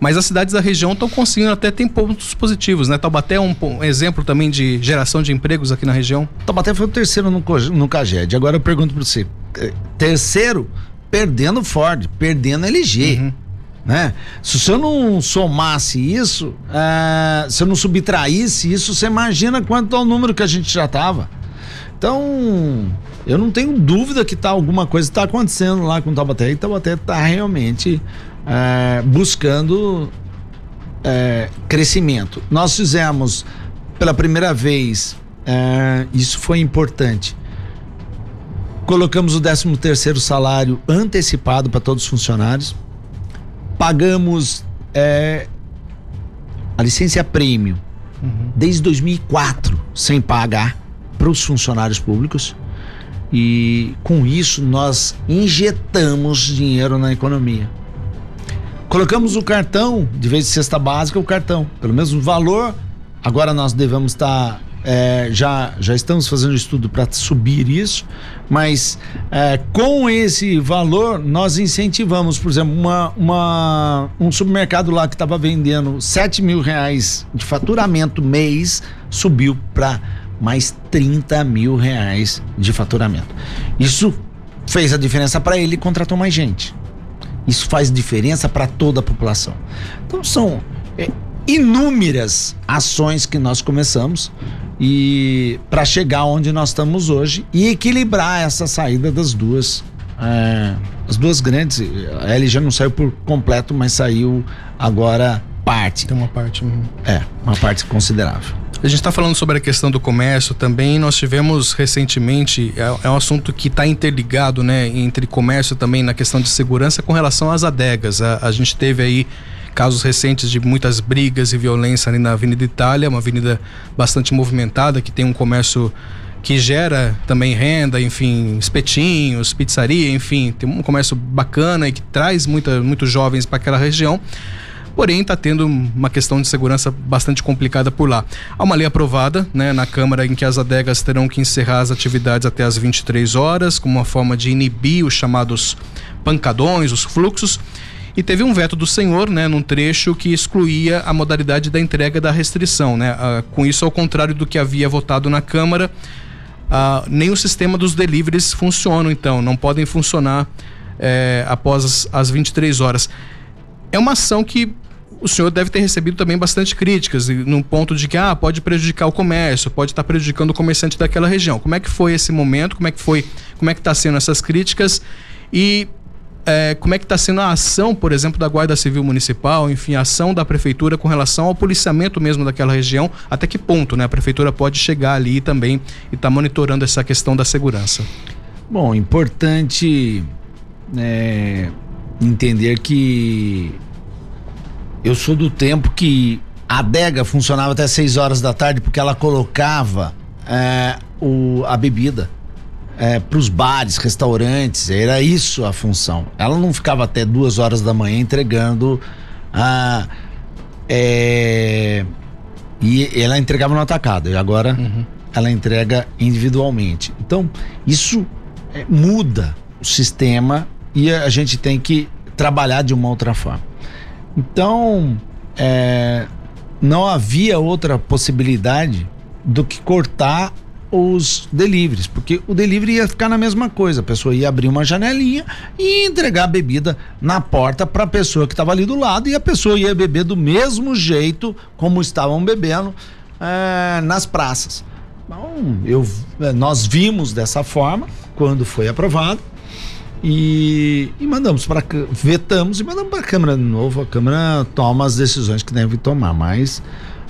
mas 0.00 0.16
as 0.16 0.26
cidades 0.26 0.54
da 0.54 0.60
região 0.60 0.92
estão 0.92 1.08
conseguindo 1.08 1.52
até 1.52 1.70
ter 1.70 1.88
pontos 1.88 2.34
positivos, 2.34 2.88
né? 2.88 2.96
Taubaté 2.98 3.34
é 3.34 3.40
um, 3.40 3.54
um, 3.60 3.82
exemplo 3.82 4.24
também 4.24 4.50
de 4.50 4.78
geração 4.82 5.22
de 5.22 5.32
empregos 5.32 5.72
aqui 5.72 5.84
na 5.84 5.92
região. 5.92 6.28
Taubaté 6.46 6.72
foi 6.72 6.86
o 6.86 6.88
terceiro 6.88 7.30
no, 7.30 7.42
no 7.72 7.88
Caged. 7.88 8.34
Agora 8.36 8.56
eu 8.56 8.60
pergunto 8.60 8.94
para 8.94 9.04
você, 9.04 9.26
é, 9.58 9.72
terceiro 9.96 10.70
perdendo 11.10 11.64
Ford, 11.64 12.06
perdendo 12.18 12.66
LG. 12.66 13.18
Uhum. 13.20 13.32
Né? 13.84 14.12
Se 14.42 14.60
você 14.60 14.76
não 14.76 15.20
somasse 15.20 15.98
isso, 15.98 16.54
é, 16.70 17.48
se 17.48 17.62
eu 17.62 17.66
não 17.66 17.74
subtraísse 17.74 18.70
isso, 18.70 18.94
você 18.94 19.06
imagina 19.06 19.62
quanto 19.62 19.96
é 19.96 19.98
o 19.98 20.04
número 20.04 20.34
que 20.34 20.42
a 20.42 20.46
gente 20.46 20.70
já 20.70 20.86
tava. 20.86 21.28
Então, 21.96 22.92
eu 23.26 23.36
não 23.36 23.50
tenho 23.50 23.78
dúvida 23.78 24.24
que 24.24 24.36
tá 24.36 24.50
alguma 24.50 24.86
coisa 24.86 25.08
está 25.08 25.24
acontecendo 25.24 25.82
lá 25.82 26.00
com 26.00 26.10
o 26.10 26.14
Taubaté 26.14 26.50
e 26.50 26.56
Taubaté 26.56 26.94
está 26.94 27.16
realmente 27.16 28.00
é, 28.48 29.02
buscando 29.02 30.10
é, 31.04 31.50
crescimento. 31.68 32.42
Nós 32.50 32.74
fizemos 32.74 33.44
pela 33.98 34.14
primeira 34.14 34.54
vez, 34.54 35.16
é, 35.44 36.06
isso 36.14 36.38
foi 36.38 36.58
importante. 36.60 37.36
Colocamos 38.86 39.34
o 39.34 39.40
13 39.40 39.76
terceiro 39.76 40.18
salário 40.18 40.80
antecipado 40.88 41.68
para 41.68 41.80
todos 41.80 42.04
os 42.04 42.08
funcionários. 42.08 42.74
Pagamos 43.76 44.64
a 46.76 46.82
licença 46.82 47.22
prêmio 47.22 47.78
uhum. 48.22 48.50
desde 48.56 48.82
2004 48.82 49.78
sem 49.94 50.20
pagar 50.20 50.76
para 51.18 51.28
os 51.28 51.44
funcionários 51.44 51.98
públicos. 51.98 52.56
E 53.32 53.94
com 54.02 54.26
isso 54.26 54.62
nós 54.62 55.14
injetamos 55.28 56.38
dinheiro 56.38 56.98
na 56.98 57.12
economia. 57.12 57.68
Colocamos 58.88 59.36
o 59.36 59.42
cartão, 59.42 60.08
de 60.14 60.28
vez 60.30 60.46
de 60.46 60.50
cesta 60.50 60.78
básica, 60.78 61.18
o 61.18 61.22
cartão, 61.22 61.68
pelo 61.78 61.92
mesmo 61.92 62.22
valor. 62.22 62.74
Agora 63.22 63.52
nós 63.52 63.74
devemos 63.74 64.12
estar. 64.12 64.54
Tá, 64.54 64.60
é, 64.82 65.28
já, 65.30 65.74
já 65.78 65.94
estamos 65.94 66.26
fazendo 66.26 66.54
estudo 66.54 66.88
para 66.88 67.06
subir 67.10 67.68
isso, 67.68 68.06
mas 68.48 68.98
é, 69.30 69.58
com 69.72 70.08
esse 70.08 70.58
valor 70.58 71.18
nós 71.18 71.58
incentivamos, 71.58 72.38
por 72.38 72.50
exemplo, 72.50 72.72
uma, 72.72 73.12
uma 73.14 74.10
um 74.18 74.32
supermercado 74.32 74.90
lá 74.90 75.06
que 75.06 75.16
estava 75.16 75.36
vendendo 75.36 76.00
7 76.00 76.40
mil 76.40 76.60
reais 76.60 77.26
de 77.34 77.44
faturamento 77.44 78.22
mês 78.22 78.82
subiu 79.10 79.58
para 79.74 80.00
mais 80.40 80.74
30 80.90 81.44
mil 81.44 81.76
reais 81.76 82.40
de 82.56 82.72
faturamento. 82.72 83.34
Isso 83.78 84.14
fez 84.66 84.94
a 84.94 84.96
diferença 84.96 85.38
para 85.38 85.58
ele 85.58 85.74
e 85.74 85.78
contratou 85.78 86.16
mais 86.16 86.32
gente. 86.32 86.74
Isso 87.48 87.66
faz 87.66 87.90
diferença 87.90 88.48
para 88.48 88.66
toda 88.66 89.00
a 89.00 89.02
população. 89.02 89.54
Então 90.06 90.22
são 90.22 90.60
é, 90.98 91.08
inúmeras 91.46 92.54
ações 92.68 93.24
que 93.24 93.38
nós 93.38 93.62
começamos 93.62 94.30
e 94.78 95.58
para 95.70 95.84
chegar 95.84 96.24
onde 96.24 96.52
nós 96.52 96.68
estamos 96.68 97.08
hoje 97.08 97.44
e 97.52 97.68
equilibrar 97.68 98.42
essa 98.42 98.66
saída 98.66 99.10
das 99.10 99.32
duas 99.32 99.82
é, 100.20 100.74
as 101.08 101.16
duas 101.16 101.40
grandes 101.40 101.80
a 102.20 102.34
LG 102.34 102.60
não 102.60 102.70
saiu 102.70 102.90
por 102.90 103.10
completo 103.24 103.72
mas 103.72 103.92
saiu 103.94 104.44
agora 104.78 105.42
parte 105.64 106.06
tem 106.06 106.16
uma 106.16 106.28
parte 106.28 106.64
uhum. 106.64 106.82
é 107.04 107.22
uma 107.42 107.56
parte 107.56 107.84
considerável 107.86 108.54
a 108.82 108.86
gente 108.86 109.00
está 109.00 109.10
falando 109.10 109.34
sobre 109.34 109.58
a 109.58 109.60
questão 109.60 109.90
do 109.90 109.98
comércio 109.98 110.54
também. 110.54 110.98
Nós 111.00 111.16
tivemos 111.16 111.72
recentemente, 111.72 112.72
é, 112.76 113.06
é 113.06 113.10
um 113.10 113.16
assunto 113.16 113.52
que 113.52 113.66
está 113.66 113.84
interligado, 113.84 114.62
né, 114.62 114.86
entre 114.86 115.26
comércio 115.26 115.74
também 115.74 116.02
na 116.02 116.14
questão 116.14 116.40
de 116.40 116.48
segurança 116.48 117.02
com 117.02 117.12
relação 117.12 117.50
às 117.50 117.64
adegas. 117.64 118.22
A, 118.22 118.38
a 118.40 118.52
gente 118.52 118.76
teve 118.76 119.02
aí 119.02 119.26
casos 119.74 120.02
recentes 120.02 120.48
de 120.48 120.60
muitas 120.60 121.00
brigas 121.00 121.52
e 121.52 121.58
violência 121.58 122.08
ali 122.08 122.18
na 122.18 122.32
Avenida 122.32 122.64
Itália, 122.64 123.08
uma 123.08 123.18
avenida 123.18 123.60
bastante 123.96 124.32
movimentada 124.32 125.00
que 125.00 125.10
tem 125.10 125.24
um 125.24 125.32
comércio 125.32 125.92
que 126.40 126.56
gera 126.56 127.18
também 127.26 127.54
renda, 127.54 128.00
enfim, 128.00 128.58
espetinhos, 128.58 129.52
pizzaria, 129.52 130.10
enfim, 130.12 130.54
tem 130.56 130.68
um 130.68 130.82
comércio 130.82 131.16
bacana 131.16 131.88
e 131.88 131.92
que 131.92 132.00
traz 132.00 132.46
muita, 132.46 132.80
muitos 132.80 133.10
jovens 133.10 133.44
para 133.44 133.56
aquela 133.56 133.76
região 133.76 134.20
porém 134.98 135.20
está 135.20 135.36
tendo 135.36 135.64
uma 135.64 136.10
questão 136.10 136.42
de 136.42 136.48
segurança 136.48 136.90
bastante 136.90 137.40
complicada 137.40 137.88
por 137.88 138.08
lá. 138.08 138.24
Há 138.58 138.64
uma 138.64 138.74
lei 138.74 138.84
aprovada 138.84 139.46
né, 139.54 139.72
na 139.72 139.86
Câmara 139.86 140.26
em 140.26 140.34
que 140.34 140.44
as 140.44 140.58
adegas 140.58 141.02
terão 141.02 141.28
que 141.28 141.40
encerrar 141.40 141.82
as 141.82 141.92
atividades 141.92 142.44
até 142.44 142.64
as 142.64 142.76
23 142.76 143.36
horas, 143.36 143.78
como 143.78 143.94
uma 143.94 144.04
forma 144.04 144.36
de 144.36 144.50
inibir 144.50 145.06
os 145.06 145.14
chamados 145.14 145.76
pancadões, 146.24 146.90
os 146.90 147.04
fluxos. 147.04 147.60
E 148.16 148.24
teve 148.24 148.42
um 148.42 148.52
veto 148.52 148.74
do 148.74 148.88
senhor, 148.88 149.30
né, 149.30 149.46
num 149.46 149.62
trecho 149.62 150.16
que 150.16 150.32
excluía 150.32 151.04
a 151.06 151.12
modalidade 151.12 151.70
da 151.70 151.78
entrega 151.78 152.20
da 152.20 152.32
restrição, 152.32 152.96
né? 152.96 153.10
Ah, 153.16 153.44
com 153.52 153.64
isso, 153.64 153.84
ao 153.84 153.92
contrário 153.92 154.34
do 154.34 154.44
que 154.44 154.58
havia 154.58 154.88
votado 154.88 155.30
na 155.30 155.40
Câmara, 155.40 155.92
ah, 156.68 157.04
nem 157.06 157.30
o 157.30 157.36
sistema 157.36 157.78
dos 157.78 157.94
deliveries 157.94 158.52
funciona, 158.52 159.12
então, 159.12 159.40
não 159.40 159.56
podem 159.56 159.86
funcionar 159.86 160.48
eh, 160.98 161.44
após 161.46 161.84
as, 161.84 162.08
as 162.12 162.30
23 162.30 162.80
horas. 162.80 163.08
É 163.92 163.98
uma 163.98 164.12
ação 164.12 164.42
que 164.42 164.74
o 165.20 165.28
senhor 165.28 165.50
deve 165.50 165.70
ter 165.70 165.80
recebido 165.80 166.16
também 166.16 166.38
bastante 166.38 166.76
críticas, 166.76 167.28
num 167.28 167.62
ponto 167.62 167.94
de 167.94 168.06
que 168.06 168.16
ah, 168.16 168.34
pode 168.36 168.60
prejudicar 168.60 169.06
o 169.06 169.12
comércio, 169.12 169.70
pode 169.70 169.92
estar 169.92 170.04
prejudicando 170.04 170.50
o 170.50 170.54
comerciante 170.54 170.98
daquela 170.98 171.26
região. 171.26 171.58
Como 171.58 171.74
é 171.74 171.80
que 171.80 171.90
foi 171.90 172.14
esse 172.14 172.30
momento? 172.30 172.76
Como 172.76 172.88
é 172.88 172.90
que 172.90 173.00
foi? 173.00 173.24
Como 173.58 173.70
é 173.70 173.74
que 173.74 173.80
está 173.80 173.94
sendo 173.94 174.16
essas 174.16 174.40
críticas? 174.40 175.02
E 175.52 175.88
é, 176.46 176.74
como 176.74 176.94
é 176.94 176.98
que 176.98 177.04
está 177.04 177.18
sendo 177.18 177.40
a 177.40 177.52
ação, 177.52 177.94
por 177.94 178.10
exemplo, 178.10 178.38
da 178.38 178.48
Guarda 178.48 178.74
Civil 178.74 179.04
Municipal, 179.04 179.70
enfim, 179.70 179.96
a 179.96 180.00
ação 180.00 180.32
da 180.32 180.44
Prefeitura 180.44 180.96
com 180.96 181.06
relação 181.06 181.46
ao 181.46 181.54
policiamento 181.54 182.20
mesmo 182.20 182.44
daquela 182.44 182.72
região, 182.72 183.10
até 183.30 183.46
que 183.46 183.58
ponto 183.58 183.96
né, 183.96 184.04
a 184.04 184.08
Prefeitura 184.08 184.50
pode 184.50 184.78
chegar 184.78 185.14
ali 185.14 185.40
também 185.40 185.80
e 186.10 186.14
estar 186.14 186.28
tá 186.28 186.30
monitorando 186.30 186.84
essa 186.84 187.04
questão 187.04 187.36
da 187.36 187.44
segurança? 187.44 188.02
Bom, 188.70 188.94
importante 188.94 190.24
é, 190.96 191.68
entender 192.20 192.78
que 192.78 193.74
eu 195.04 195.14
sou 195.14 195.34
do 195.36 195.50
tempo 195.50 195.90
que 195.90 196.40
a 196.68 196.80
adega 196.80 197.24
funcionava 197.24 197.72
até 197.72 197.86
6 197.86 198.16
horas 198.16 198.40
da 198.40 198.52
tarde 198.52 198.80
porque 198.80 199.00
ela 199.00 199.14
colocava 199.14 200.12
é, 200.46 200.96
o, 201.20 201.64
a 201.66 201.76
bebida 201.76 202.28
é, 202.98 203.20
para 203.20 203.38
os 203.38 203.48
bares, 203.48 203.96
restaurantes, 203.96 204.90
era 204.90 205.22
isso 205.22 205.64
a 205.64 205.72
função. 205.72 206.26
Ela 206.36 206.58
não 206.58 206.72
ficava 206.72 207.04
até 207.04 207.24
duas 207.24 207.58
horas 207.58 207.80
da 207.80 207.94
manhã 207.94 208.18
entregando 208.18 209.00
a. 209.52 210.08
É, 210.88 212.04
e 212.80 213.20
ela 213.20 213.38
entregava 213.38 213.74
no 213.74 213.80
atacado, 213.80 214.28
e 214.28 214.36
agora 214.36 214.74
uhum. 214.76 215.04
ela 215.32 215.50
entrega 215.50 216.08
individualmente. 216.18 217.12
Então, 217.20 217.48
isso 217.86 218.26
é, 218.74 218.84
muda 218.88 219.54
o 219.80 219.84
sistema 219.84 220.66
e 220.94 221.12
a 221.12 221.28
gente 221.28 221.56
tem 221.56 221.78
que 221.78 222.08
trabalhar 222.36 222.82
de 222.82 222.94
uma 222.94 223.08
outra 223.08 223.34
forma. 223.34 223.62
Então, 224.38 225.20
é, 225.56 226.28
não 226.80 227.08
havia 227.08 227.58
outra 227.58 227.98
possibilidade 227.98 229.04
do 229.44 229.64
que 229.64 229.80
cortar 229.80 230.52
os 230.92 231.48
deliveries, 231.50 232.06
porque 232.06 232.40
o 232.46 232.54
delivery 232.54 232.92
ia 232.92 233.08
ficar 233.08 233.28
na 233.28 233.36
mesma 233.36 233.68
coisa, 233.68 234.00
a 234.00 234.02
pessoa 234.02 234.32
ia 234.32 234.48
abrir 234.48 234.68
uma 234.68 234.84
janelinha 234.84 235.44
e 235.76 236.06
entregar 236.06 236.44
a 236.44 236.46
bebida 236.46 236.96
na 237.20 237.40
porta 237.40 237.84
para 237.84 238.04
a 238.04 238.06
pessoa 238.06 238.46
que 238.46 238.54
estava 238.54 238.70
ali 238.70 238.86
do 238.86 238.96
lado 238.96 239.28
e 239.28 239.34
a 239.34 239.40
pessoa 239.40 239.76
ia 239.76 239.92
beber 239.92 240.22
do 240.22 240.36
mesmo 240.36 240.94
jeito 240.94 241.54
como 241.76 242.00
estavam 242.00 242.42
bebendo 242.44 242.94
é, 243.40 244.00
nas 244.02 244.24
praças. 244.24 244.84
Então, 245.26 245.78
eu, 245.84 246.06
nós 246.54 246.86
vimos 246.86 247.32
dessa 247.32 247.64
forma 247.64 248.06
quando 248.36 248.64
foi 248.64 248.86
aprovado 248.86 249.40
e, 250.22 251.12
e 251.20 251.26
mandamos 251.26 251.66
para 251.66 251.84
vetamos 252.10 252.80
e 252.80 252.84
mandamos 252.84 253.10
para 253.10 253.20
a 253.20 253.22
Câmara 253.22 253.56
de 253.56 253.62
novo. 253.62 254.02
A 254.02 254.06
Câmara 254.06 254.66
toma 254.74 255.06
as 255.06 255.16
decisões 255.16 255.62
que 255.62 255.72
deve 255.72 255.96
tomar, 255.96 256.34
mas 256.34 256.82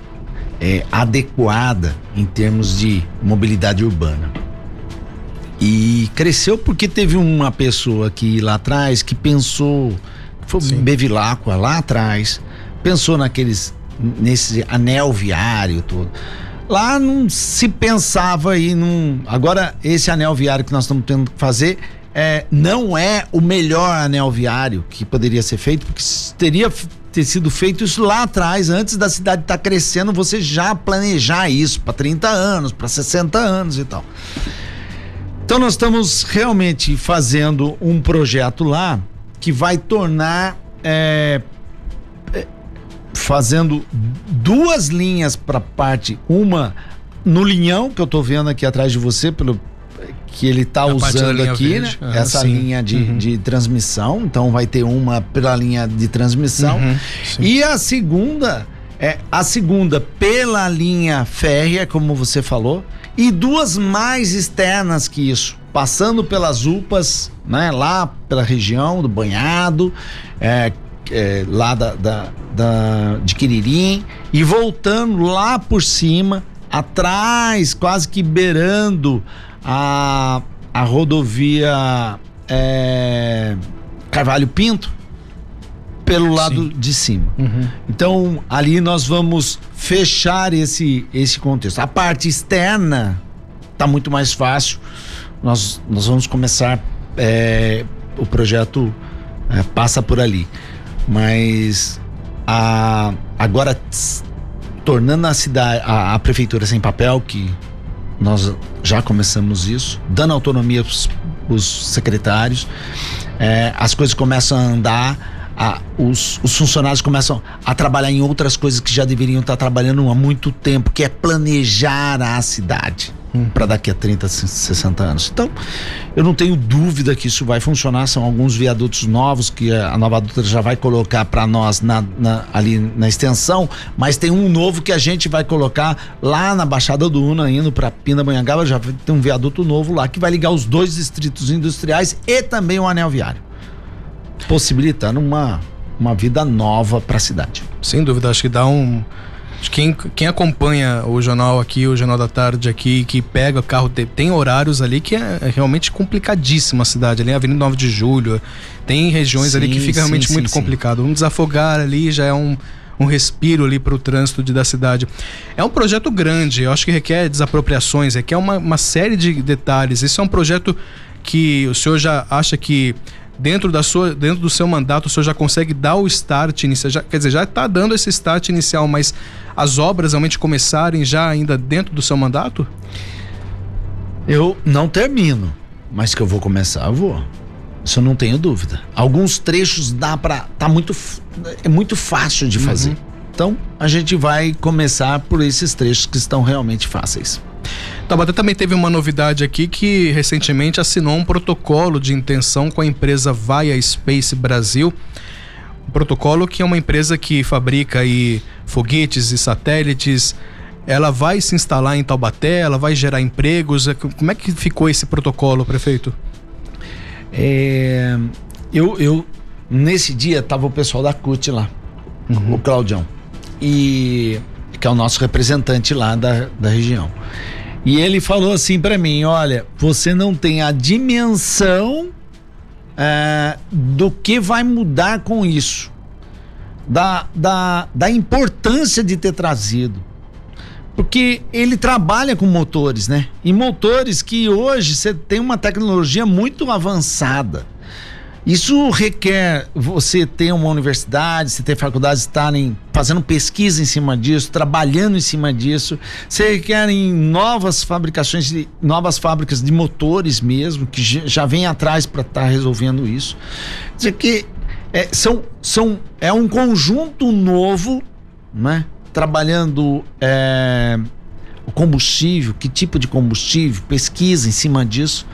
é, 0.63 0.85
adequada 0.89 1.93
em 2.15 2.23
termos 2.23 2.79
de 2.79 3.03
mobilidade 3.21 3.83
urbana. 3.83 4.31
E 5.59 6.09
cresceu 6.15 6.57
porque 6.57 6.87
teve 6.87 7.17
uma 7.17 7.51
pessoa 7.51 8.07
aqui 8.07 8.39
lá 8.39 8.55
atrás 8.55 9.03
que 9.03 9.13
pensou, 9.13 9.93
foi 10.47 10.61
Sim. 10.61 10.77
Bevilacqua 10.77 11.57
lá 11.57 11.79
atrás, 11.79 12.39
pensou 12.81 13.17
naqueles, 13.17 13.73
nesse 13.99 14.63
anel 14.69 15.11
viário 15.11 15.81
todo. 15.81 16.09
Lá 16.69 16.97
não 16.97 17.29
se 17.29 17.67
pensava 17.67 18.53
aí 18.53 18.73
num. 18.73 19.19
Agora, 19.27 19.75
esse 19.83 20.09
anel 20.09 20.33
viário 20.33 20.63
que 20.63 20.71
nós 20.71 20.85
estamos 20.85 21.03
tendo 21.05 21.29
que 21.29 21.37
fazer 21.37 21.77
é, 22.15 22.45
não 22.49 22.97
é 22.97 23.25
o 23.33 23.41
melhor 23.41 23.91
anel 23.97 24.31
viário 24.31 24.85
que 24.89 25.03
poderia 25.03 25.43
ser 25.43 25.57
feito, 25.57 25.85
porque 25.85 26.01
teria 26.37 26.71
ter 27.13 27.23
sido 27.23 27.51
feito 27.51 27.83
isso 27.83 28.03
lá 28.03 28.23
atrás, 28.23 28.71
antes 28.71 28.97
da 28.97 29.07
cidade 29.07 29.43
estar 29.43 29.57
tá 29.57 29.63
crescendo, 29.63 30.11
você 30.11 30.41
já 30.41 30.73
planejar 30.73 31.47
isso 31.47 31.79
para 31.79 31.93
30 31.93 32.27
anos, 32.27 32.71
para 32.71 32.87
60 32.87 33.37
anos 33.37 33.77
e 33.77 33.85
tal. 33.85 34.03
Então 35.45 35.59
nós 35.59 35.73
estamos 35.73 36.23
realmente 36.23 36.97
fazendo 36.97 37.77
um 37.79 38.01
projeto 38.01 38.63
lá 38.63 38.99
que 39.39 39.51
vai 39.51 39.77
tornar 39.77 40.57
é, 40.83 41.41
é 42.33 42.47
fazendo 43.13 43.85
duas 44.27 44.87
linhas 44.87 45.35
para 45.35 45.59
parte, 45.59 46.17
uma 46.27 46.75
no 47.23 47.43
linhão 47.43 47.91
que 47.91 48.01
eu 48.01 48.05
estou 48.05 48.23
vendo 48.23 48.49
aqui 48.49 48.65
atrás 48.65 48.91
de 48.91 48.97
você 48.97 49.31
pelo 49.31 49.59
que 50.33 50.47
ele 50.47 50.63
está 50.63 50.85
usando 50.85 51.43
aqui, 51.43 51.79
né? 51.79 51.93
Ah, 52.01 52.17
essa 52.17 52.39
sim. 52.39 52.53
linha 52.53 52.81
de, 52.81 52.97
uhum. 52.97 53.17
de 53.17 53.37
transmissão. 53.37 54.21
Então 54.25 54.51
vai 54.51 54.65
ter 54.65 54.83
uma 54.83 55.21
pela 55.21 55.55
linha 55.55 55.87
de 55.87 56.07
transmissão. 56.07 56.77
Uhum, 56.77 56.97
e 57.39 57.63
a 57.63 57.77
segunda 57.77 58.65
é 58.99 59.19
a 59.31 59.43
segunda 59.43 60.01
pela 60.01 60.67
linha 60.67 61.23
férrea, 61.23 61.85
como 61.85 62.15
você 62.15 62.41
falou, 62.41 62.83
e 63.15 63.31
duas 63.31 63.77
mais 63.77 64.33
externas 64.33 65.07
que 65.07 65.29
isso, 65.29 65.55
passando 65.71 66.23
pelas 66.23 66.65
UPAs, 66.65 67.31
né? 67.45 67.69
Lá 67.69 68.07
pela 68.27 68.43
região 68.43 69.01
do 69.01 69.07
banhado, 69.07 69.93
é, 70.41 70.71
é, 71.11 71.45
lá 71.47 71.75
da, 71.75 71.93
da, 71.93 72.27
da, 72.55 73.19
de 73.23 73.35
Quiririm 73.35 74.03
e 74.31 74.43
voltando 74.43 75.21
lá 75.23 75.59
por 75.59 75.83
cima, 75.83 76.43
atrás, 76.71 77.75
quase 77.75 78.07
que 78.07 78.23
beirando 78.23 79.23
a, 79.63 80.41
a 80.73 80.83
rodovia 80.83 82.19
é, 82.47 83.55
Carvalho 84.11 84.47
Pinto 84.47 84.91
pelo 86.05 86.33
lado 86.33 86.63
Sim. 86.63 86.73
de 86.75 86.93
cima. 86.93 87.33
Uhum. 87.37 87.69
Então, 87.89 88.43
ali 88.49 88.81
nós 88.81 89.07
vamos 89.07 89.57
fechar 89.73 90.53
esse, 90.53 91.07
esse 91.13 91.39
contexto. 91.39 91.79
A 91.79 91.87
parte 91.87 92.27
externa 92.27 93.21
está 93.71 93.87
muito 93.87 94.11
mais 94.11 94.33
fácil. 94.33 94.79
Nós, 95.41 95.81
nós 95.89 96.07
vamos 96.07 96.27
começar. 96.27 96.79
É, 97.15 97.85
o 98.17 98.25
projeto 98.25 98.93
é, 99.49 99.63
passa 99.63 100.01
por 100.01 100.19
ali. 100.19 100.47
Mas 101.07 101.99
a, 102.45 103.13
agora, 103.37 103.79
tornando 104.85 105.27
a 105.27 105.33
cidade, 105.33 105.81
a, 105.85 106.15
a 106.15 106.19
prefeitura 106.19 106.65
sem 106.65 106.79
papel, 106.79 107.21
que 107.21 107.53
nós 108.19 108.53
já 108.83 109.01
começamos 109.01 109.67
isso, 109.67 109.99
dando 110.09 110.33
autonomia 110.33 110.83
para 110.83 111.55
os 111.55 111.87
secretários, 111.87 112.67
é, 113.39 113.73
as 113.77 113.93
coisas 113.93 114.13
começam 114.13 114.57
a 114.57 114.61
andar, 114.61 115.32
a, 115.57 115.81
os, 115.97 116.39
os, 116.43 116.55
funcionários 116.55 117.01
começam 117.01 117.41
a 117.65 117.75
trabalhar 117.75 118.11
em 118.11 118.21
outras 118.21 118.57
coisas 118.57 118.79
que 118.79 118.93
já 118.93 119.05
deveriam 119.05 119.41
estar 119.41 119.55
trabalhando 119.55 120.09
há 120.09 120.15
muito 120.15 120.51
tempo, 120.51 120.91
que 120.91 121.03
é 121.03 121.09
planejar 121.09 122.21
a 122.21 122.41
cidade 122.41 123.13
hum. 123.33 123.45
para 123.53 123.65
daqui 123.65 123.89
a 123.89 123.93
30, 123.93 124.27
60 124.27 125.03
anos. 125.03 125.29
Então, 125.33 125.49
eu 126.15 126.23
não 126.23 126.33
tenho 126.33 126.55
dúvida 126.55 127.15
que 127.15 127.27
isso 127.27 127.45
vai 127.45 127.59
funcionar. 127.59 128.07
São 128.07 128.23
alguns 128.23 128.55
viadutos 128.55 129.05
novos 129.05 129.49
que 129.49 129.71
a 129.73 129.97
nova 129.97 130.21
Dutra 130.21 130.43
já 130.43 130.61
vai 130.61 130.75
colocar 130.75 131.25
para 131.25 131.47
nós 131.47 131.81
na, 131.81 132.03
na, 132.17 132.45
ali 132.53 132.77
na 132.77 133.07
extensão, 133.07 133.67
mas 133.97 134.17
tem 134.17 134.29
um 134.31 134.47
novo 134.47 134.81
que 134.81 134.91
a 134.91 134.97
gente 134.97 135.27
vai 135.27 135.43
colocar 135.43 136.17
lá 136.21 136.53
na 136.53 136.65
Baixada 136.65 137.09
do 137.09 137.23
Una, 137.23 137.49
indo 137.49 137.71
para 137.71 137.89
Pindamonhangaba, 137.89 138.65
já 138.65 138.79
tem 138.79 139.15
um 139.15 139.21
viaduto 139.21 139.63
novo 139.63 139.93
lá 139.93 140.07
que 140.07 140.19
vai 140.19 140.31
ligar 140.31 140.51
os 140.51 140.65
dois 140.65 140.95
distritos 140.95 141.49
industriais 141.49 142.17
e 142.27 142.41
também 142.43 142.79
o 142.79 142.87
anel 142.87 143.09
viário, 143.09 143.41
possibilitando 144.47 145.19
uma, 145.19 145.59
uma 145.99 146.13
vida 146.15 146.43
nova 146.43 146.99
para 146.99 147.17
a 147.17 147.19
cidade. 147.19 147.63
Sem 147.81 148.03
dúvida, 148.03 148.29
acho 148.29 148.41
que 148.41 148.49
dá 148.49 148.65
um 148.65 149.03
quem, 149.69 149.95
quem 150.15 150.27
acompanha 150.27 151.03
o 151.05 151.21
jornal 151.21 151.59
aqui, 151.59 151.87
o 151.87 151.95
Jornal 151.95 152.17
da 152.17 152.27
Tarde 152.27 152.69
aqui, 152.69 153.05
que 153.05 153.21
pega 153.21 153.59
o 153.59 153.63
carro, 153.63 153.89
tem 153.89 154.31
horários 154.31 154.81
ali 154.81 154.99
que 154.99 155.15
é, 155.15 155.39
é 155.41 155.49
realmente 155.49 155.91
complicadíssima 155.91 156.83
a 156.83 156.85
cidade. 156.85 157.21
Ali, 157.21 157.33
Avenida 157.33 157.59
9 157.59 157.75
de 157.75 157.89
Julho, 157.89 158.41
tem 158.85 159.09
regiões 159.09 159.51
sim, 159.51 159.57
ali 159.57 159.69
que 159.69 159.79
fica 159.79 159.99
realmente 159.99 160.27
sim, 160.27 160.33
muito 160.33 160.49
sim, 160.49 160.59
complicado. 160.59 161.03
Um 161.03 161.13
desafogar 161.13 161.79
ali 161.79 162.11
já 162.11 162.25
é 162.25 162.33
um, 162.33 162.57
um 162.99 163.05
respiro 163.05 163.65
ali 163.65 163.79
para 163.79 163.95
o 163.95 163.99
trânsito 163.99 164.43
de, 164.43 164.53
da 164.53 164.63
cidade. 164.63 165.07
É 165.55 165.63
um 165.63 165.69
projeto 165.69 166.11
grande, 166.11 166.63
eu 166.63 166.71
acho 166.71 166.85
que 166.85 166.91
requer 166.91 167.29
desapropriações, 167.29 168.15
requer 168.15 168.37
uma, 168.37 168.57
uma 168.57 168.77
série 168.77 169.15
de 169.15 169.41
detalhes. 169.41 170.03
Esse 170.03 170.19
é 170.19 170.23
um 170.23 170.27
projeto 170.27 170.75
que 171.23 171.67
o 171.67 171.73
senhor 171.73 171.97
já 171.97 172.25
acha 172.29 172.57
que 172.57 172.93
dentro 173.37 173.71
da 173.71 173.81
sua 173.81 174.13
dentro 174.13 174.39
do 174.39 174.49
seu 174.49 174.67
mandato 174.67 175.07
o 175.07 175.09
senhor 175.09 175.23
já 175.23 175.33
consegue 175.33 175.73
dar 175.73 175.95
o 175.95 176.05
start 176.07 176.63
inicial 176.63 176.91
já, 176.91 177.01
quer 177.01 177.17
dizer 177.17 177.31
já 177.31 177.43
está 177.43 177.67
dando 177.67 177.95
esse 177.95 178.09
start 178.09 178.49
inicial 178.49 178.87
mas 178.87 179.13
as 179.55 179.77
obras 179.77 180.11
realmente 180.13 180.37
começarem 180.37 181.03
já 181.03 181.27
ainda 181.27 181.57
dentro 181.57 181.93
do 181.93 182.01
seu 182.01 182.15
mandato? 182.17 182.67
Eu 184.27 184.57
não 184.63 184.87
termino 184.87 185.53
mas 185.91 186.15
que 186.15 186.21
eu 186.21 186.27
vou 186.27 186.39
começar 186.39 186.85
eu 186.85 186.93
vou. 186.93 187.23
Isso 187.85 187.99
eu 187.99 188.03
não 188.03 188.15
tenho 188.15 188.37
dúvida. 188.37 188.81
Alguns 188.95 189.37
trechos 189.37 189.91
dá 189.91 190.15
para 190.15 190.47
tá 190.57 190.69
muito 190.69 190.95
é 191.63 191.69
muito 191.69 191.95
fácil 191.95 192.47
de 192.47 192.57
fazer. 192.59 192.91
Uhum. 192.91 192.95
então 193.33 193.57
a 193.79 193.87
gente 193.87 194.15
vai 194.15 194.53
começar 194.53 195.19
por 195.19 195.41
esses 195.41 195.73
trechos 195.73 196.05
que 196.05 196.17
estão 196.17 196.41
realmente 196.43 196.87
fáceis 196.87 197.41
Taubaté 198.07 198.31
também 198.31 198.53
teve 198.53 198.75
uma 198.75 198.89
novidade 198.89 199.43
aqui 199.43 199.67
que 199.67 200.11
recentemente 200.11 200.79
assinou 200.79 201.15
um 201.15 201.23
protocolo 201.23 201.99
de 201.99 202.13
intenção 202.13 202.69
com 202.69 202.81
a 202.81 202.85
empresa 202.85 203.31
Vaia 203.31 203.81
Space 203.81 204.35
Brasil. 204.35 204.93
Um 205.87 205.91
protocolo 205.91 206.47
que 206.47 206.61
é 206.61 206.65
uma 206.65 206.77
empresa 206.77 207.17
que 207.17 207.43
fabrica 207.43 207.99
aí 207.99 208.41
foguetes 208.65 209.31
e 209.31 209.37
satélites. 209.37 210.35
Ela 210.85 211.11
vai 211.11 211.39
se 211.39 211.55
instalar 211.55 211.97
em 211.97 212.03
Taubaté, 212.03 212.59
ela 212.59 212.77
vai 212.77 212.93
gerar 212.93 213.21
empregos. 213.21 213.87
Como 214.17 214.31
é 214.31 214.35
que 214.35 214.51
ficou 214.51 214.89
esse 214.89 215.05
protocolo, 215.05 215.65
prefeito? 215.65 216.13
É, 217.31 218.17
eu, 218.71 218.97
eu 218.99 219.25
nesse 219.69 220.13
dia 220.13 220.43
tava 220.43 220.67
o 220.67 220.69
pessoal 220.69 221.03
da 221.03 221.13
CUT 221.13 221.49
lá, 221.49 221.69
uhum. 222.29 222.53
o 222.53 222.59
Claudião, 222.59 223.07
e 223.59 224.39
que 224.83 224.87
é 224.87 224.89
o 224.89 224.95
nosso 224.95 225.21
representante 225.21 225.93
lá 225.93 226.13
da, 226.13 226.49
da 226.59 226.67
região. 226.67 227.09
E 227.85 228.01
ele 228.01 228.19
falou 228.19 228.51
assim 228.51 228.77
para 228.77 228.97
mim: 228.97 229.23
olha, 229.23 229.65
você 229.77 230.13
não 230.13 230.35
tem 230.35 230.61
a 230.61 230.73
dimensão 230.73 232.09
é, 232.97 233.57
do 233.71 234.11
que 234.11 234.41
vai 234.41 234.61
mudar 234.61 235.21
com 235.21 235.45
isso, 235.45 235.89
da, 236.85 237.27
da, 237.33 237.87
da 237.95 238.11
importância 238.11 239.01
de 239.01 239.15
ter 239.15 239.31
trazido. 239.31 240.03
Porque 240.97 241.41
ele 241.53 241.77
trabalha 241.77 242.35
com 242.35 242.45
motores, 242.45 243.07
né? 243.07 243.29
E 243.41 243.53
motores 243.53 244.21
que 244.21 244.49
hoje 244.49 244.97
você 244.97 245.13
tem 245.13 245.39
uma 245.39 245.57
tecnologia 245.57 246.25
muito 246.25 246.69
avançada. 246.69 247.65
Isso 248.45 248.89
requer 248.89 249.69
você 249.73 250.25
ter 250.25 250.51
uma 250.51 250.67
universidade, 250.67 251.49
você 251.49 251.63
ter 251.63 251.77
faculdades 251.77 252.23
estarem 252.23 252.77
fazendo 252.91 253.21
pesquisa 253.21 253.81
em 253.81 253.85
cima 253.85 254.17
disso, 254.17 254.51
trabalhando 254.51 255.15
em 255.15 255.21
cima 255.21 255.53
disso. 255.53 255.97
Você 256.27 256.55
requer 256.55 256.87
novas 257.13 257.83
fabricações, 257.83 258.49
de, 258.49 258.67
novas 258.81 259.17
fábricas 259.17 259.61
de 259.61 259.71
motores 259.71 260.41
mesmo, 260.41 260.85
que 260.85 261.01
já 261.01 261.45
vem 261.45 261.65
atrás 261.65 262.05
para 262.05 262.21
estar 262.21 262.41
tá 262.41 262.47
resolvendo 262.47 263.07
isso. 263.07 263.37
Quer 263.91 263.97
dizer 263.97 264.11
que 264.13 264.45
é, 264.91 265.07
são, 265.13 265.43
são, 265.61 265.99
é 266.19 266.31
um 266.33 266.47
conjunto 266.47 267.31
novo, 267.31 268.03
né? 268.53 268.85
Trabalhando 269.13 270.03
é, 270.19 270.99
o 271.65 271.71
combustível, 271.71 272.53
que 272.53 272.67
tipo 272.67 272.99
de 272.99 273.07
combustível, 273.07 273.81
pesquisa 273.87 274.49
em 274.49 274.51
cima 274.51 274.85
disso 274.85 275.25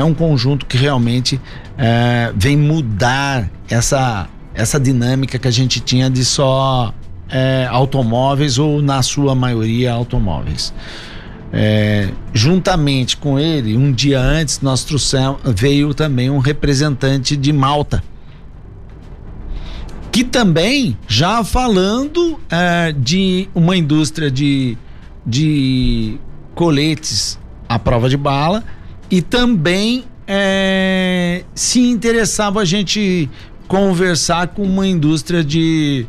é 0.00 0.04
um 0.04 0.14
conjunto 0.14 0.66
que 0.66 0.76
realmente 0.76 1.40
é, 1.76 2.32
vem 2.34 2.56
mudar 2.56 3.50
essa, 3.68 4.28
essa 4.54 4.80
dinâmica 4.80 5.38
que 5.38 5.46
a 5.46 5.50
gente 5.50 5.78
tinha 5.80 6.08
de 6.08 6.24
só 6.24 6.92
é, 7.28 7.66
automóveis 7.70 8.58
ou, 8.58 8.80
na 8.80 9.02
sua 9.02 9.34
maioria, 9.34 9.92
automóveis. 9.92 10.72
É, 11.52 12.08
juntamente 12.32 13.16
com 13.16 13.38
ele, 13.38 13.76
um 13.76 13.92
dia 13.92 14.20
antes, 14.20 14.60
nós 14.60 14.84
trouxemos, 14.84 15.40
veio 15.44 15.92
também 15.92 16.30
um 16.30 16.38
representante 16.38 17.36
de 17.36 17.52
Malta. 17.52 18.02
Que 20.10 20.24
também, 20.24 20.96
já 21.06 21.44
falando 21.44 22.40
é, 22.50 22.92
de 22.92 23.48
uma 23.54 23.76
indústria 23.76 24.30
de, 24.30 24.78
de 25.26 26.18
coletes 26.54 27.38
à 27.68 27.78
prova 27.78 28.08
de 28.08 28.16
bala, 28.16 28.64
e 29.10 29.20
também 29.20 30.04
é, 30.26 31.44
se 31.54 31.80
interessava 31.80 32.60
a 32.60 32.64
gente 32.64 33.28
conversar 33.66 34.48
com 34.48 34.62
uma 34.62 34.86
indústria 34.86 35.42
de, 35.42 36.06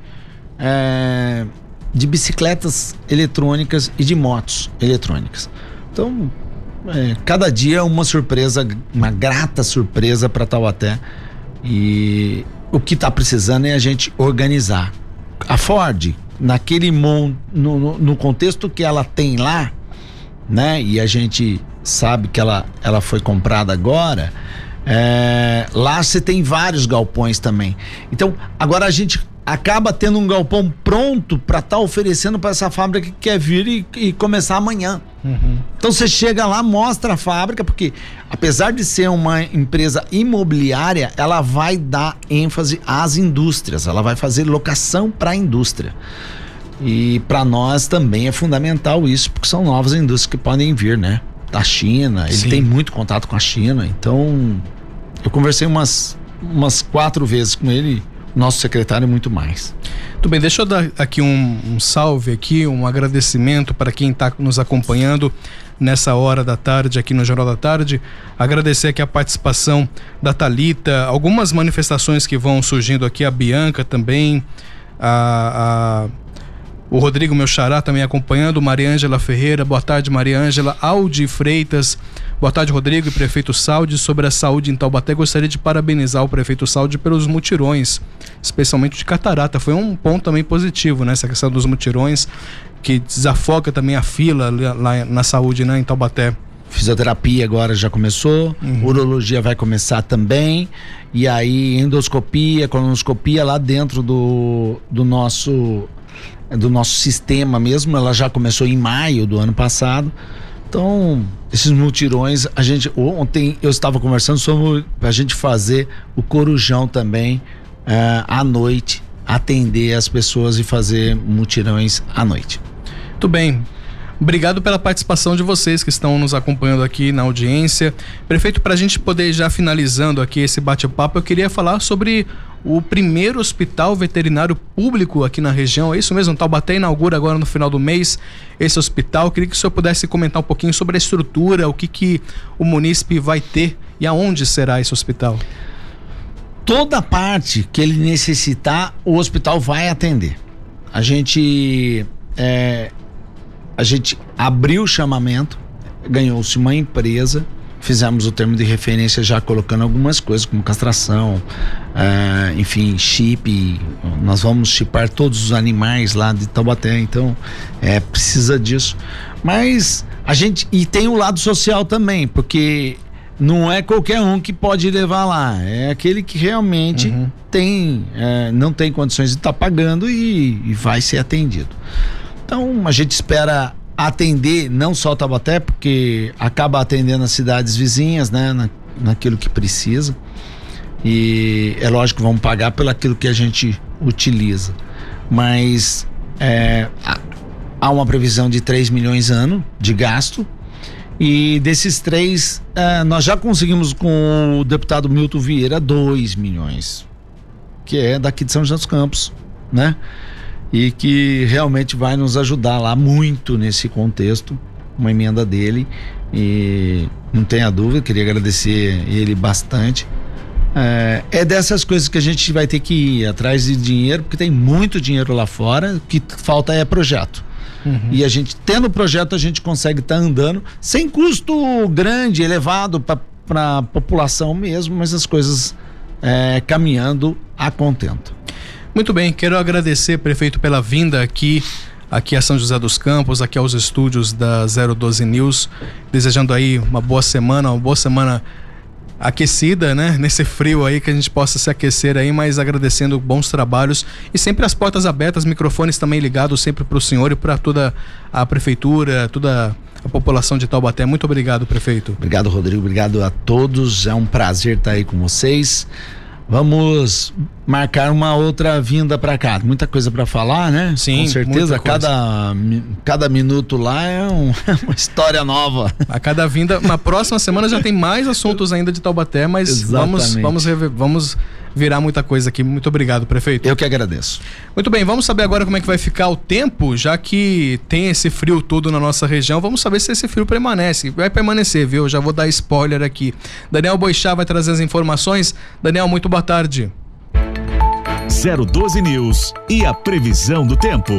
é, 0.59 1.45
de 1.93 2.07
bicicletas 2.07 2.95
eletrônicas 3.09 3.91
e 3.97 4.03
de 4.03 4.15
motos 4.15 4.69
eletrônicas. 4.79 5.49
Então, 5.91 6.31
é, 6.87 7.15
cada 7.25 7.51
dia 7.51 7.77
é 7.77 7.81
uma 7.81 8.03
surpresa, 8.03 8.67
uma 8.93 9.11
grata 9.11 9.63
surpresa 9.63 10.29
para 10.29 10.45
Taubaté. 10.45 10.99
E 11.63 12.45
o 12.71 12.79
que 12.79 12.93
está 12.93 13.09
precisando 13.11 13.65
é 13.65 13.73
a 13.73 13.79
gente 13.79 14.13
organizar. 14.17 14.91
A 15.47 15.57
Ford, 15.57 16.15
naquele 16.39 16.91
mon, 16.91 17.33
no, 17.51 17.97
no 17.97 18.15
contexto 18.15 18.69
que 18.69 18.83
ela 18.83 19.03
tem 19.03 19.37
lá, 19.37 19.71
né? 20.51 20.81
E 20.81 20.99
a 20.99 21.05
gente 21.05 21.61
sabe 21.81 22.27
que 22.27 22.39
ela, 22.39 22.65
ela 22.83 22.99
foi 23.01 23.19
comprada 23.19 23.71
agora. 23.71 24.31
É, 24.85 25.67
lá 25.73 26.03
você 26.03 26.19
tem 26.19 26.43
vários 26.43 26.85
galpões 26.85 27.39
também. 27.39 27.75
Então, 28.11 28.33
agora 28.59 28.85
a 28.85 28.91
gente 28.91 29.19
acaba 29.45 29.91
tendo 29.91 30.19
um 30.19 30.27
galpão 30.27 30.71
pronto 30.83 31.37
para 31.37 31.59
estar 31.59 31.77
tá 31.77 31.79
oferecendo 31.79 32.37
para 32.37 32.51
essa 32.51 32.69
fábrica 32.69 33.07
que 33.07 33.15
quer 33.19 33.39
vir 33.39 33.67
e, 33.67 33.85
e 33.95 34.13
começar 34.13 34.57
amanhã. 34.57 35.01
Uhum. 35.23 35.57
Então 35.77 35.91
você 35.91 36.07
chega 36.07 36.45
lá, 36.45 36.61
mostra 36.61 37.13
a 37.13 37.17
fábrica, 37.17 37.63
porque 37.63 37.93
apesar 38.29 38.71
de 38.71 38.83
ser 38.83 39.09
uma 39.09 39.43
empresa 39.43 40.03
imobiliária, 40.11 41.11
ela 41.17 41.41
vai 41.41 41.77
dar 41.77 42.17
ênfase 42.29 42.79
às 42.85 43.17
indústrias, 43.17 43.87
ela 43.87 44.01
vai 44.01 44.15
fazer 44.15 44.43
locação 44.43 45.11
para 45.11 45.31
a 45.31 45.35
indústria. 45.35 45.93
E 46.83 47.19
para 47.27 47.45
nós 47.45 47.87
também 47.87 48.27
é 48.27 48.31
fundamental 48.31 49.07
isso, 49.07 49.31
porque 49.31 49.47
são 49.47 49.63
novas 49.63 49.93
indústrias 49.93 50.25
que 50.25 50.37
podem 50.37 50.73
vir, 50.73 50.97
né? 50.97 51.21
Da 51.51 51.63
China, 51.63 52.25
ele 52.27 52.37
Sim. 52.37 52.49
tem 52.49 52.61
muito 52.61 52.91
contato 52.91 53.27
com 53.27 53.35
a 53.35 53.39
China, 53.39 53.85
então 53.85 54.61
eu 55.23 55.29
conversei 55.29 55.67
umas, 55.67 56.17
umas 56.41 56.81
quatro 56.81 57.25
vezes 57.25 57.55
com 57.55 57.69
ele, 57.69 58.01
nosso 58.33 58.59
secretário 58.59 59.07
muito 59.07 59.29
mais. 59.29 59.75
Tudo 60.15 60.29
bem, 60.29 60.39
deixa 60.39 60.61
eu 60.61 60.65
dar 60.65 60.89
aqui 60.97 61.21
um, 61.21 61.59
um 61.67 61.79
salve 61.79 62.31
aqui, 62.31 62.65
um 62.65 62.87
agradecimento 62.87 63.73
para 63.73 63.91
quem 63.91 64.11
está 64.11 64.31
nos 64.39 64.59
acompanhando 64.59 65.31
nessa 65.79 66.15
hora 66.15 66.43
da 66.43 66.55
tarde 66.55 66.99
aqui 66.99 67.13
no 67.13 67.25
Jornal 67.25 67.45
da 67.45 67.57
Tarde. 67.57 67.99
Agradecer 68.37 68.89
aqui 68.89 69.01
a 69.01 69.07
participação 69.07 69.89
da 70.21 70.33
Talita, 70.33 71.05
algumas 71.05 71.51
manifestações 71.51 72.25
que 72.25 72.37
vão 72.37 72.61
surgindo 72.61 73.05
aqui, 73.05 73.25
a 73.25 73.31
Bianca 73.31 73.83
também, 73.83 74.43
a, 74.99 76.07
a 76.07 76.20
o 76.91 76.99
Rodrigo 76.99 77.33
meu 77.33 77.47
xará 77.47 77.81
também 77.81 78.03
acompanhando, 78.03 78.61
Maria 78.61 78.91
Ângela 78.91 79.17
Ferreira, 79.17 79.63
boa 79.63 79.81
tarde 79.81 80.11
Maria 80.11 80.37
Ângela, 80.37 80.75
Aldi 80.81 81.25
Freitas, 81.25 81.97
boa 82.37 82.51
tarde 82.51 82.73
Rodrigo 82.73 83.07
e 83.07 83.11
prefeito 83.11 83.53
Saldi, 83.53 83.97
sobre 83.97 84.27
a 84.27 84.31
saúde 84.31 84.69
em 84.69 84.75
Taubaté, 84.75 85.13
gostaria 85.13 85.47
de 85.47 85.57
parabenizar 85.57 86.21
o 86.21 86.27
prefeito 86.27 86.67
Saldi 86.67 86.97
pelos 86.97 87.27
mutirões, 87.27 88.01
especialmente 88.43 88.97
de 88.97 89.05
catarata, 89.05 89.57
foi 89.57 89.73
um 89.73 89.95
ponto 89.95 90.25
também 90.25 90.43
positivo, 90.43 91.05
né, 91.05 91.13
essa 91.13 91.29
questão 91.29 91.49
dos 91.49 91.65
mutirões, 91.65 92.27
que 92.83 92.99
desafoga 92.99 93.71
também 93.71 93.95
a 93.95 94.03
fila 94.03 94.49
lá 94.49 95.05
na 95.05 95.23
saúde, 95.23 95.63
né, 95.63 95.79
em 95.79 95.83
Taubaté. 95.85 96.35
Fisioterapia 96.69 97.45
agora 97.45 97.73
já 97.73 97.89
começou, 97.89 98.55
uhum. 98.61 98.85
urologia 98.85 99.41
vai 99.41 99.55
começar 99.55 100.01
também, 100.01 100.67
e 101.13 101.25
aí 101.25 101.77
endoscopia, 101.77 102.67
colonoscopia 102.67 103.45
lá 103.45 103.57
dentro 103.57 104.01
do, 104.01 104.77
do 104.89 105.05
nosso 105.05 105.87
do 106.57 106.69
nosso 106.69 106.91
sistema 106.91 107.59
mesmo, 107.59 107.95
ela 107.95 108.13
já 108.13 108.29
começou 108.29 108.67
em 108.67 108.77
maio 108.77 109.25
do 109.25 109.39
ano 109.39 109.53
passado. 109.53 110.11
Então, 110.67 111.25
esses 111.51 111.71
mutirões, 111.71 112.47
a 112.55 112.61
gente 112.61 112.91
ontem 112.95 113.57
eu 113.61 113.69
estava 113.69 113.99
conversando 113.99 114.39
sobre 114.39 114.85
a 115.01 115.11
gente 115.11 115.35
fazer 115.35 115.87
o 116.15 116.23
corujão 116.23 116.87
também 116.87 117.41
uh, 117.85 118.23
à 118.27 118.43
noite, 118.43 119.03
atender 119.27 119.93
as 119.93 120.07
pessoas 120.07 120.57
e 120.59 120.63
fazer 120.63 121.15
mutirões 121.15 122.01
à 122.15 122.23
noite. 122.23 122.59
Muito 123.11 123.27
bem. 123.27 123.63
Obrigado 124.19 124.61
pela 124.61 124.77
participação 124.77 125.35
de 125.35 125.41
vocês 125.41 125.83
que 125.83 125.89
estão 125.89 126.19
nos 126.19 126.33
acompanhando 126.33 126.83
aqui 126.83 127.11
na 127.11 127.23
audiência. 127.23 127.93
Prefeito, 128.27 128.61
para 128.61 128.73
a 128.73 128.77
gente 128.77 128.99
poder 128.99 129.33
já 129.33 129.49
finalizando 129.49 130.21
aqui 130.21 130.41
esse 130.41 130.61
bate-papo, 130.61 131.17
eu 131.17 131.23
queria 131.23 131.49
falar 131.49 131.79
sobre 131.79 132.27
o 132.63 132.81
primeiro 132.81 133.39
hospital 133.39 133.95
veterinário 133.95 134.55
público 134.55 135.23
aqui 135.23 135.41
na 135.41 135.51
região. 135.51 135.93
É 135.93 135.97
isso 135.97 136.13
mesmo? 136.13 136.35
Taubaté 136.35 136.75
inaugura 136.75 137.17
agora 137.17 137.37
no 137.37 137.45
final 137.45 137.69
do 137.69 137.79
mês 137.79 138.19
esse 138.59 138.77
hospital. 138.77 139.27
Eu 139.27 139.31
queria 139.31 139.49
que 139.49 139.55
o 139.55 139.59
senhor 139.59 139.71
pudesse 139.71 140.07
comentar 140.07 140.39
um 140.39 140.45
pouquinho 140.45 140.73
sobre 140.73 140.95
a 140.95 140.99
estrutura, 140.99 141.67
o 141.67 141.73
que, 141.73 141.87
que 141.87 142.21
o 142.59 142.65
munícipe 142.65 143.19
vai 143.19 143.41
ter 143.41 143.77
e 143.99 144.05
aonde 144.05 144.45
será 144.45 144.79
esse 144.79 144.93
hospital. 144.93 145.39
Toda 146.65 147.01
parte 147.01 147.67
que 147.71 147.81
ele 147.81 147.97
necessitar, 147.97 148.93
o 149.03 149.17
hospital 149.17 149.59
vai 149.59 149.89
atender. 149.89 150.37
a 150.93 151.01
gente 151.01 152.05
é, 152.37 152.91
a 153.75 153.83
gente 153.83 154.17
abriu 154.37 154.83
o 154.83 154.87
chamamento, 154.87 155.57
ganhou-se 156.07 156.57
uma 156.57 156.75
empresa, 156.75 157.45
fizemos 157.81 158.25
o 158.25 158.31
termo 158.31 158.55
de 158.55 158.63
referência 158.63 159.21
já 159.21 159.41
colocando 159.41 159.81
algumas 159.81 160.19
coisas 160.19 160.45
como 160.45 160.63
castração, 160.63 161.41
é, 161.93 162.53
enfim, 162.57 162.97
chip. 162.97 163.81
Nós 164.21 164.41
vamos 164.41 164.69
chipar 164.69 165.09
todos 165.09 165.45
os 165.45 165.51
animais 165.51 166.13
lá 166.13 166.31
de 166.31 166.47
Taubaté, 166.47 166.99
então 166.99 167.35
é, 167.81 167.99
precisa 167.99 168.57
disso. 168.57 168.95
Mas 169.43 170.05
a 170.23 170.33
gente 170.33 170.67
e 170.71 170.85
tem 170.85 171.07
o 171.07 171.17
lado 171.17 171.39
social 171.39 171.83
também, 171.83 172.27
porque 172.27 172.97
não 173.39 173.71
é 173.71 173.81
qualquer 173.81 174.21
um 174.21 174.39
que 174.39 174.53
pode 174.53 174.89
levar 174.91 175.25
lá, 175.25 175.57
é 175.63 175.89
aquele 175.89 176.21
que 176.21 176.37
realmente 176.37 177.07
uhum. 177.07 177.27
tem, 177.49 178.05
é, 178.13 178.51
não 178.51 178.71
tem 178.71 178.91
condições 178.91 179.31
de 179.31 179.37
estar 179.37 179.51
tá 179.51 179.57
pagando 179.57 180.07
e, 180.07 180.61
e, 180.63 180.73
vai 180.75 181.01
ser 181.01 181.17
atendido. 181.17 181.75
Então 182.45 182.83
a 182.85 182.91
gente 182.91 183.11
espera 183.11 183.73
atender 184.07 184.69
não 184.69 184.93
só 184.93 185.15
Tabaté, 185.15 185.59
porque 185.59 186.33
acaba 186.39 186.81
atendendo 186.81 187.23
as 187.23 187.31
cidades 187.31 187.75
vizinhas, 187.75 188.29
né, 188.29 188.53
na, 188.53 188.69
naquilo 188.99 189.37
que 189.37 189.49
precisa. 189.49 190.15
E 191.03 191.75
é 191.79 191.89
lógico 191.89 192.17
que 192.17 192.23
vamos 192.23 192.41
pagar 192.41 192.71
pelo 192.71 192.89
aquilo 192.89 193.15
que 193.15 193.27
a 193.27 193.33
gente 193.33 193.79
utiliza. 193.99 194.73
Mas 195.29 196.07
é, 196.39 196.87
há 197.79 197.89
uma 197.89 198.05
previsão 198.05 198.49
de 198.49 198.61
3 198.61 198.89
milhões 198.89 199.31
ano 199.31 199.63
de 199.79 199.93
gasto 199.93 200.45
e 201.23 201.59
desses 201.59 201.99
três, 201.99 202.63
uh, 202.71 203.05
nós 203.05 203.23
já 203.23 203.37
conseguimos 203.37 203.93
com 203.93 204.59
o 204.59 204.63
deputado 204.63 205.07
Milton 205.07 205.37
Vieira 205.37 205.79
2 205.79 206.35
milhões, 206.35 207.07
que 207.85 207.95
é 207.95 208.17
daqui 208.17 208.43
de 208.43 208.51
São 208.51 208.63
José 208.63 208.73
dos 208.73 208.87
Campos, 208.87 209.31
né? 209.71 209.95
E 210.71 210.91
que 210.91 211.45
realmente 211.45 211.95
vai 211.95 212.15
nos 212.15 212.37
ajudar 212.37 212.77
lá 212.77 212.95
muito 212.95 213.57
nesse 213.57 213.89
contexto, 213.89 214.57
uma 214.97 215.11
emenda 215.11 215.45
dele. 215.45 215.87
E 216.33 217.07
não 217.33 217.43
tenha 217.43 217.69
dúvida, 217.69 218.01
queria 218.01 218.23
agradecer 218.23 219.03
ele 219.07 219.35
bastante. 219.35 220.07
É, 220.73 221.23
é, 221.31 221.45
dessas 221.45 221.83
coisas 221.83 222.07
que 222.07 222.17
a 222.17 222.21
gente 222.21 222.53
vai 222.53 222.65
ter 222.65 222.79
que 222.79 222.93
ir 222.93 223.25
atrás 223.25 223.65
de 223.65 223.75
dinheiro, 223.75 224.23
porque 224.23 224.37
tem 224.37 224.49
muito 224.49 225.01
dinheiro 225.01 225.33
lá 225.33 225.45
fora, 225.45 225.95
o 225.95 225.99
que 225.99 226.21
falta 226.37 226.73
é 226.73 226.85
projeto. 226.85 227.43
Uhum. 227.85 228.09
E 228.11 228.23
a 228.23 228.27
gente, 228.27 228.55
tendo 228.57 228.87
o 228.87 228.89
projeto, 228.89 229.35
a 229.35 229.37
gente 229.37 229.61
consegue 229.61 229.99
estar 229.99 230.15
tá 230.15 230.21
andando 230.21 230.63
sem 230.79 231.09
custo 231.09 231.53
grande, 231.89 232.43
elevado 232.43 232.99
para 232.99 233.19
a 233.77 233.81
população 233.81 234.53
mesmo, 234.53 234.95
mas 234.95 235.13
as 235.13 235.25
coisas 235.25 235.75
é, 236.21 236.61
caminhando 236.65 237.37
a 237.57 237.69
contento. 237.69 238.33
Muito 238.93 239.13
bem, 239.13 239.31
quero 239.31 239.57
agradecer, 239.57 240.17
prefeito, 240.17 240.59
pela 240.59 240.81
vinda 240.81 241.21
aqui 241.21 241.63
aqui 242.11 242.35
a 242.35 242.41
São 242.41 242.59
José 242.59 242.77
dos 242.77 242.97
Campos, 242.97 243.41
aqui 243.41 243.57
aos 243.57 243.73
estúdios 243.73 244.33
da 244.33 244.65
012 244.65 245.23
News, 245.23 245.69
desejando 246.11 246.53
aí 246.53 246.77
uma 246.77 246.99
boa 246.99 247.21
semana, 247.21 247.71
uma 247.71 247.79
boa 247.79 247.95
semana 247.95 248.43
aquecida, 249.17 249.95
né? 249.95 250.17
Nesse 250.19 250.43
frio 250.43 250.85
aí 250.85 250.99
que 250.99 251.09
a 251.09 251.13
gente 251.13 251.29
possa 251.29 251.57
se 251.57 251.69
aquecer 251.69 252.17
aí, 252.17 252.29
mas 252.33 252.59
agradecendo 252.59 253.17
bons 253.17 253.49
trabalhos 253.49 254.05
e 254.33 254.37
sempre 254.37 254.65
as 254.65 254.73
portas 254.73 255.05
abertas, 255.05 255.45
microfones 255.45 255.97
também 255.97 256.19
ligados 256.19 256.59
sempre 256.59 256.83
para 256.83 256.97
o 256.97 257.01
senhor 257.01 257.31
e 257.31 257.35
para 257.35 257.57
toda 257.57 257.93
a 258.33 258.45
prefeitura, 258.45 259.29
toda 259.29 259.73
a 260.03 260.09
população 260.09 260.57
de 260.57 260.67
Taubaté. 260.67 261.05
Muito 261.05 261.23
obrigado, 261.23 261.65
prefeito. 261.65 262.11
Obrigado, 262.17 262.49
Rodrigo. 262.49 262.81
Obrigado 262.81 263.23
a 263.23 263.29
todos. 263.29 264.05
É 264.05 264.13
um 264.13 264.25
prazer 264.25 264.79
estar 264.79 264.91
aí 264.91 265.05
com 265.05 265.17
vocês. 265.17 265.87
Vamos 266.51 267.33
marcar 267.65 268.11
uma 268.11 268.35
outra 268.35 268.81
vinda 268.81 269.17
para 269.17 269.37
cá. 269.37 269.61
Muita 269.63 269.87
coisa 269.87 270.11
para 270.11 270.25
falar, 270.25 270.69
né? 270.69 270.93
Sim, 270.97 271.21
com 271.23 271.27
certeza. 271.29 271.79
Cada, 271.79 272.53
cada 273.05 273.29
minuto 273.29 273.77
lá 273.77 274.03
é 274.03 274.23
um, 274.23 274.51
uma 274.83 274.93
história 274.93 275.45
nova. 275.45 275.93
A 276.09 276.19
cada 276.19 276.45
vinda, 276.49 276.81
na 276.81 276.97
próxima 276.97 277.39
semana 277.39 277.69
já 277.69 277.81
tem 277.81 277.93
mais 277.93 278.27
assuntos 278.27 278.73
ainda 278.73 278.91
de 278.91 278.99
Taubaté, 278.99 279.47
mas 279.47 279.81
vamos 279.83 280.35
vamos 280.35 280.65
vamos 280.93 281.37
virar 281.75 282.01
muita 282.01 282.23
coisa 282.23 282.49
aqui. 282.49 282.63
Muito 282.63 282.87
obrigado, 282.87 283.25
prefeito. 283.25 283.67
Eu 283.67 283.75
que 283.75 283.85
agradeço. 283.85 284.41
Muito 284.75 284.89
bem, 284.89 285.03
vamos 285.03 285.25
saber 285.25 285.43
agora 285.43 285.65
como 285.65 285.77
é 285.77 285.81
que 285.81 285.87
vai 285.87 285.97
ficar 285.97 286.29
o 286.29 286.35
tempo, 286.35 286.95
já 286.95 287.17
que 287.17 287.79
tem 287.87 288.09
esse 288.09 288.29
frio 288.29 288.61
todo 288.61 288.91
na 288.91 288.99
nossa 288.99 289.25
região. 289.25 289.59
Vamos 289.61 289.81
saber 289.81 289.99
se 289.99 290.11
esse 290.11 290.27
frio 290.27 290.45
permanece. 290.45 291.09
Vai 291.09 291.29
permanecer, 291.29 291.87
viu? 291.87 292.07
Já 292.07 292.19
vou 292.19 292.33
dar 292.33 292.47
spoiler 292.47 293.01
aqui. 293.01 293.33
Daniel 293.71 293.97
Boixá 293.97 294.33
vai 294.33 294.45
trazer 294.45 294.71
as 294.71 294.79
informações. 294.79 295.53
Daniel, 295.81 296.07
muito 296.07 296.27
boa 296.27 296.41
tarde. 296.41 296.91
012 298.31 299.01
News 299.01 299.53
e 299.69 299.85
a 299.85 299.93
previsão 299.93 300.65
do 300.65 300.77
tempo. 300.77 301.13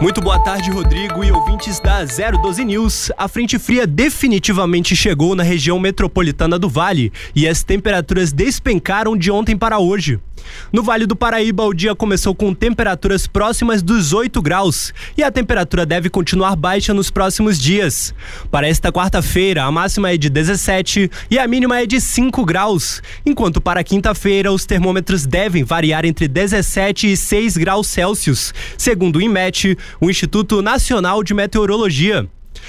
Muito 0.00 0.22
boa 0.22 0.38
tarde, 0.38 0.70
Rodrigo 0.70 1.22
e 1.22 1.30
ouvintes 1.30 1.78
da 1.78 2.02
012 2.02 2.64
News. 2.64 3.12
A 3.18 3.28
frente 3.28 3.58
fria 3.58 3.86
definitivamente 3.86 4.96
chegou 4.96 5.34
na 5.34 5.42
região 5.42 5.78
metropolitana 5.78 6.58
do 6.58 6.70
Vale 6.70 7.12
e 7.36 7.46
as 7.46 7.62
temperaturas 7.62 8.32
despencaram 8.32 9.14
de 9.14 9.30
ontem 9.30 9.58
para 9.58 9.78
hoje. 9.78 10.18
No 10.72 10.82
Vale 10.82 11.06
do 11.06 11.16
Paraíba, 11.16 11.64
o 11.64 11.74
dia 11.74 11.94
começou 11.94 12.34
com 12.34 12.54
temperaturas 12.54 13.26
próximas 13.26 13.82
dos 13.82 14.12
8 14.12 14.40
graus 14.40 14.92
e 15.16 15.22
a 15.22 15.30
temperatura 15.30 15.84
deve 15.84 16.08
continuar 16.08 16.56
baixa 16.56 16.94
nos 16.94 17.10
próximos 17.10 17.58
dias. 17.58 18.14
Para 18.50 18.68
esta 18.68 18.92
quarta-feira, 18.92 19.64
a 19.64 19.70
máxima 19.70 20.10
é 20.10 20.16
de 20.16 20.30
17 20.30 21.10
e 21.30 21.38
a 21.38 21.46
mínima 21.46 21.80
é 21.80 21.86
de 21.86 22.00
5 22.00 22.44
graus, 22.44 23.02
enquanto 23.24 23.60
para 23.60 23.84
quinta-feira 23.84 24.52
os 24.52 24.64
termômetros 24.64 25.26
devem 25.26 25.64
variar 25.64 26.04
entre 26.04 26.28
17 26.28 27.12
e 27.12 27.16
6 27.16 27.56
graus 27.56 27.86
Celsius, 27.88 28.54
segundo 28.78 29.16
o 29.16 29.22
IMET, 29.22 29.76
o 30.00 30.10
Instituto 30.10 30.60
Nacional 30.60 31.22
de 31.22 31.32
Meteorologia. 31.32 32.28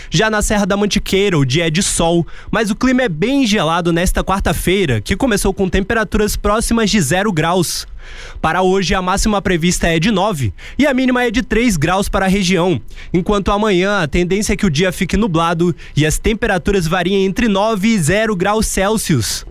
Já 0.10 0.30
na 0.30 0.42
Serra 0.42 0.66
da 0.66 0.78
Mantiqueira, 0.78 1.38
o 1.38 1.46
dia 1.46 1.68
é 1.68 1.70
de 1.70 1.84
sol, 1.84 2.26
mas 2.50 2.70
o 2.70 2.76
clima 2.76 3.04
é 3.04 3.10
bem 3.10 3.46
gelado 3.46 3.92
nesta 3.92 4.24
quarta-feira, 4.24 5.02
que 5.02 5.16
começou 5.16 5.54
com 5.54 5.70
temperaturas 5.70 6.36
próximas 6.36 6.90
de 6.90 7.00
zero 7.02 7.32
graus. 7.32 7.88
Para 8.42 8.62
hoje, 8.62 8.96
a 8.96 9.02
máxima 9.02 9.42
prevista 9.42 9.88
é 9.88 10.00
de 10.00 10.12
9 10.12 10.54
e 10.78 10.88
a 10.88 10.94
mínima 10.94 11.24
é 11.24 11.32
de 11.32 11.42
3 11.42 11.78
graus 11.78 12.10
para 12.10 12.26
a 12.26 12.30
região, 12.30 12.82
enquanto 13.14 13.52
amanhã 13.52 14.00
a 14.02 14.08
tendência 14.08 14.54
é 14.54 14.58
que 14.58 14.66
o 14.66 14.72
dia 14.72 14.92
fique 14.92 15.16
nublado 15.16 15.76
e 15.96 16.06
as 16.06 16.18
temperaturas 16.18 16.88
variem 16.88 17.26
entre 17.26 17.48
9 17.48 17.88
e 17.88 17.98
0 18.00 18.36
graus 18.36 18.66
Celsius. 18.68 19.46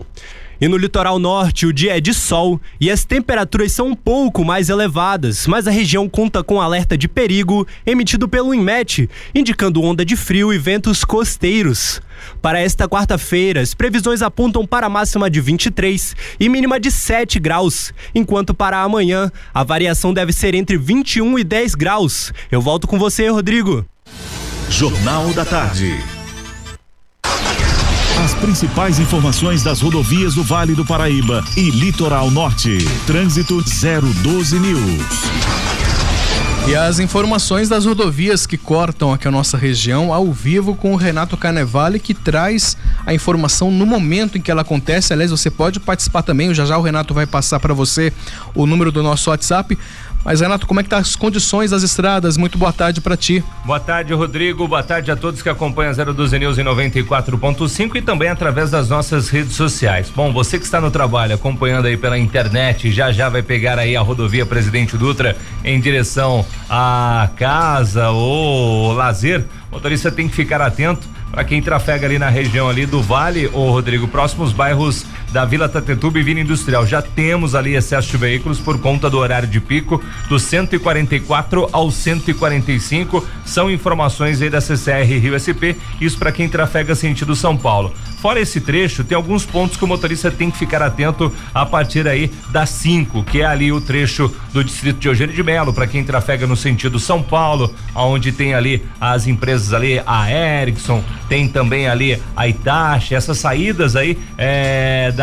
E 0.61 0.67
no 0.67 0.77
litoral 0.77 1.17
norte, 1.17 1.65
o 1.65 1.73
dia 1.73 1.97
é 1.97 1.99
de 1.99 2.13
sol 2.13 2.61
e 2.79 2.91
as 2.91 3.03
temperaturas 3.03 3.71
são 3.71 3.87
um 3.87 3.95
pouco 3.95 4.45
mais 4.45 4.69
elevadas, 4.69 5.47
mas 5.47 5.67
a 5.67 5.71
região 5.71 6.07
conta 6.07 6.43
com 6.43 6.61
alerta 6.61 6.95
de 6.95 7.07
perigo 7.07 7.67
emitido 7.83 8.29
pelo 8.29 8.53
INMET, 8.53 9.09
indicando 9.33 9.81
onda 9.81 10.05
de 10.05 10.15
frio 10.15 10.53
e 10.53 10.59
ventos 10.59 11.03
costeiros. 11.03 11.99
Para 12.43 12.59
esta 12.59 12.87
quarta-feira, 12.87 13.59
as 13.59 13.73
previsões 13.73 14.21
apontam 14.21 14.63
para 14.63 14.87
máxima 14.87 15.31
de 15.31 15.41
23 15.41 16.15
e 16.39 16.47
mínima 16.47 16.79
de 16.79 16.91
7 16.91 17.39
graus, 17.39 17.91
enquanto 18.13 18.53
para 18.53 18.83
amanhã 18.83 19.31
a 19.51 19.63
variação 19.63 20.13
deve 20.13 20.31
ser 20.31 20.53
entre 20.53 20.77
21 20.77 21.39
e 21.39 21.43
10 21.43 21.73
graus. 21.73 22.31
Eu 22.51 22.61
volto 22.61 22.85
com 22.85 22.99
você, 22.99 23.27
Rodrigo. 23.29 23.83
Jornal 24.69 25.33
da 25.33 25.43
Tarde. 25.43 26.20
Principais 28.41 28.97
informações 28.97 29.61
das 29.61 29.81
rodovias 29.81 30.33
do 30.33 30.43
Vale 30.43 30.73
do 30.73 30.83
Paraíba 30.83 31.43
e 31.55 31.69
Litoral 31.69 32.31
Norte. 32.31 32.79
Trânsito 33.05 33.61
012 33.61 34.59
News. 34.59 35.31
E 36.67 36.75
as 36.75 36.99
informações 36.99 37.69
das 37.69 37.85
rodovias 37.85 38.47
que 38.47 38.57
cortam 38.57 39.13
aqui 39.13 39.27
a 39.27 39.31
nossa 39.31 39.57
região 39.57 40.11
ao 40.11 40.31
vivo 40.31 40.75
com 40.75 40.93
o 40.93 40.95
Renato 40.95 41.37
Carnevale 41.37 41.99
que 41.99 42.13
traz 42.13 42.75
a 43.05 43.13
informação 43.13 43.69
no 43.69 43.85
momento 43.85 44.37
em 44.37 44.41
que 44.41 44.49
ela 44.49 44.61
acontece. 44.61 45.13
Aliás, 45.13 45.31
você 45.31 45.51
pode 45.51 45.79
participar 45.79 46.23
também. 46.23 46.53
Já 46.53 46.65
já 46.65 46.77
o 46.77 46.81
Renato 46.81 47.13
vai 47.13 47.27
passar 47.27 47.59
para 47.59 47.73
você 47.73 48.11
o 48.55 48.65
número 48.65 48.91
do 48.91 49.03
nosso 49.03 49.29
WhatsApp. 49.29 49.77
Mas 50.23 50.39
Renato, 50.39 50.67
como 50.67 50.79
é 50.79 50.83
que 50.83 50.89
tá 50.89 50.97
as 50.97 51.15
condições 51.15 51.71
das 51.71 51.81
estradas? 51.81 52.37
Muito 52.37 52.57
boa 52.57 52.71
tarde 52.71 53.01
para 53.01 53.17
ti. 53.17 53.43
Boa 53.65 53.79
tarde, 53.79 54.13
Rodrigo. 54.13 54.67
Boa 54.67 54.83
tarde 54.83 55.09
a 55.11 55.15
todos 55.15 55.41
que 55.41 55.49
acompanham 55.49 55.91
a 55.91 55.93
012 56.13 56.37
News 56.37 56.57
em 56.59 56.63
94.5 56.63 57.95
e 57.95 58.01
também 58.01 58.29
através 58.29 58.69
das 58.69 58.87
nossas 58.87 59.29
redes 59.29 59.55
sociais. 59.55 60.11
Bom, 60.15 60.31
você 60.31 60.59
que 60.59 60.65
está 60.65 60.79
no 60.79 60.91
trabalho 60.91 61.33
acompanhando 61.33 61.87
aí 61.87 61.97
pela 61.97 62.17
internet, 62.17 62.91
já 62.91 63.11
já 63.11 63.29
vai 63.29 63.41
pegar 63.41 63.79
aí 63.79 63.95
a 63.95 64.01
rodovia 64.01 64.45
Presidente 64.45 64.95
Dutra 64.95 65.35
em 65.63 65.79
direção 65.79 66.45
à 66.69 67.29
casa 67.35 68.09
ou 68.09 68.93
lazer. 68.93 69.43
Motorista 69.71 70.11
tem 70.11 70.27
que 70.27 70.35
ficar 70.35 70.61
atento 70.61 71.07
para 71.31 71.45
quem 71.45 71.61
trafega 71.61 72.05
ali 72.05 72.19
na 72.19 72.29
região 72.29 72.69
ali 72.69 72.85
do 72.85 73.01
Vale, 73.01 73.47
ô 73.53 73.71
Rodrigo, 73.71 74.07
próximos 74.07 74.51
bairros 74.51 75.05
da 75.31 75.45
Vila 75.45 75.69
Tatetuba 75.69 76.19
e 76.19 76.23
Vila 76.23 76.39
Industrial. 76.39 76.85
Já 76.85 77.01
temos 77.01 77.55
ali 77.55 77.75
excesso 77.75 78.09
de 78.09 78.17
veículos 78.17 78.59
por 78.59 78.79
conta 78.79 79.09
do 79.09 79.17
horário 79.17 79.47
de 79.47 79.59
pico 79.59 80.01
do 80.27 80.39
144 80.39 81.69
ao 81.71 81.89
145. 81.89 83.25
São 83.45 83.69
informações 83.69 84.41
aí 84.41 84.49
da 84.49 84.61
CCR 84.61 85.19
Rio 85.19 85.39
SP, 85.39 85.75
isso 85.99 86.17
para 86.17 86.31
quem 86.31 86.49
trafega 86.49 86.95
sentido 86.95 87.35
São 87.35 87.57
Paulo. 87.57 87.93
Fora 88.21 88.39
esse 88.39 88.61
trecho, 88.61 89.03
tem 89.03 89.15
alguns 89.15 89.47
pontos 89.47 89.75
que 89.75 89.83
o 89.83 89.87
motorista 89.87 90.29
tem 90.29 90.51
que 90.51 90.57
ficar 90.57 90.83
atento 90.83 91.33
a 91.53 91.65
partir 91.65 92.07
aí 92.07 92.31
das 92.51 92.69
5, 92.69 93.23
que 93.23 93.41
é 93.41 93.45
ali 93.45 93.71
o 93.71 93.81
trecho 93.81 94.31
do 94.53 94.63
distrito 94.63 94.99
de 94.99 95.07
Eugênio 95.07 95.35
de 95.35 95.41
Melo, 95.41 95.73
para 95.73 95.87
quem 95.87 96.03
trafega 96.03 96.45
no 96.45 96.55
sentido 96.55 96.99
São 96.99 97.23
Paulo, 97.23 97.73
onde 97.95 98.31
tem 98.31 98.53
ali 98.53 98.85
as 98.99 99.25
empresas 99.25 99.73
ali, 99.73 99.99
a 100.05 100.29
Ericsson, 100.29 101.03
tem 101.27 101.47
também 101.47 101.87
ali 101.87 102.21
a 102.35 102.47
Itachi, 102.47 103.15
essas 103.15 103.39
saídas 103.39 103.95
aí 103.95 104.15
é, 104.37 105.11
da, 105.13 105.20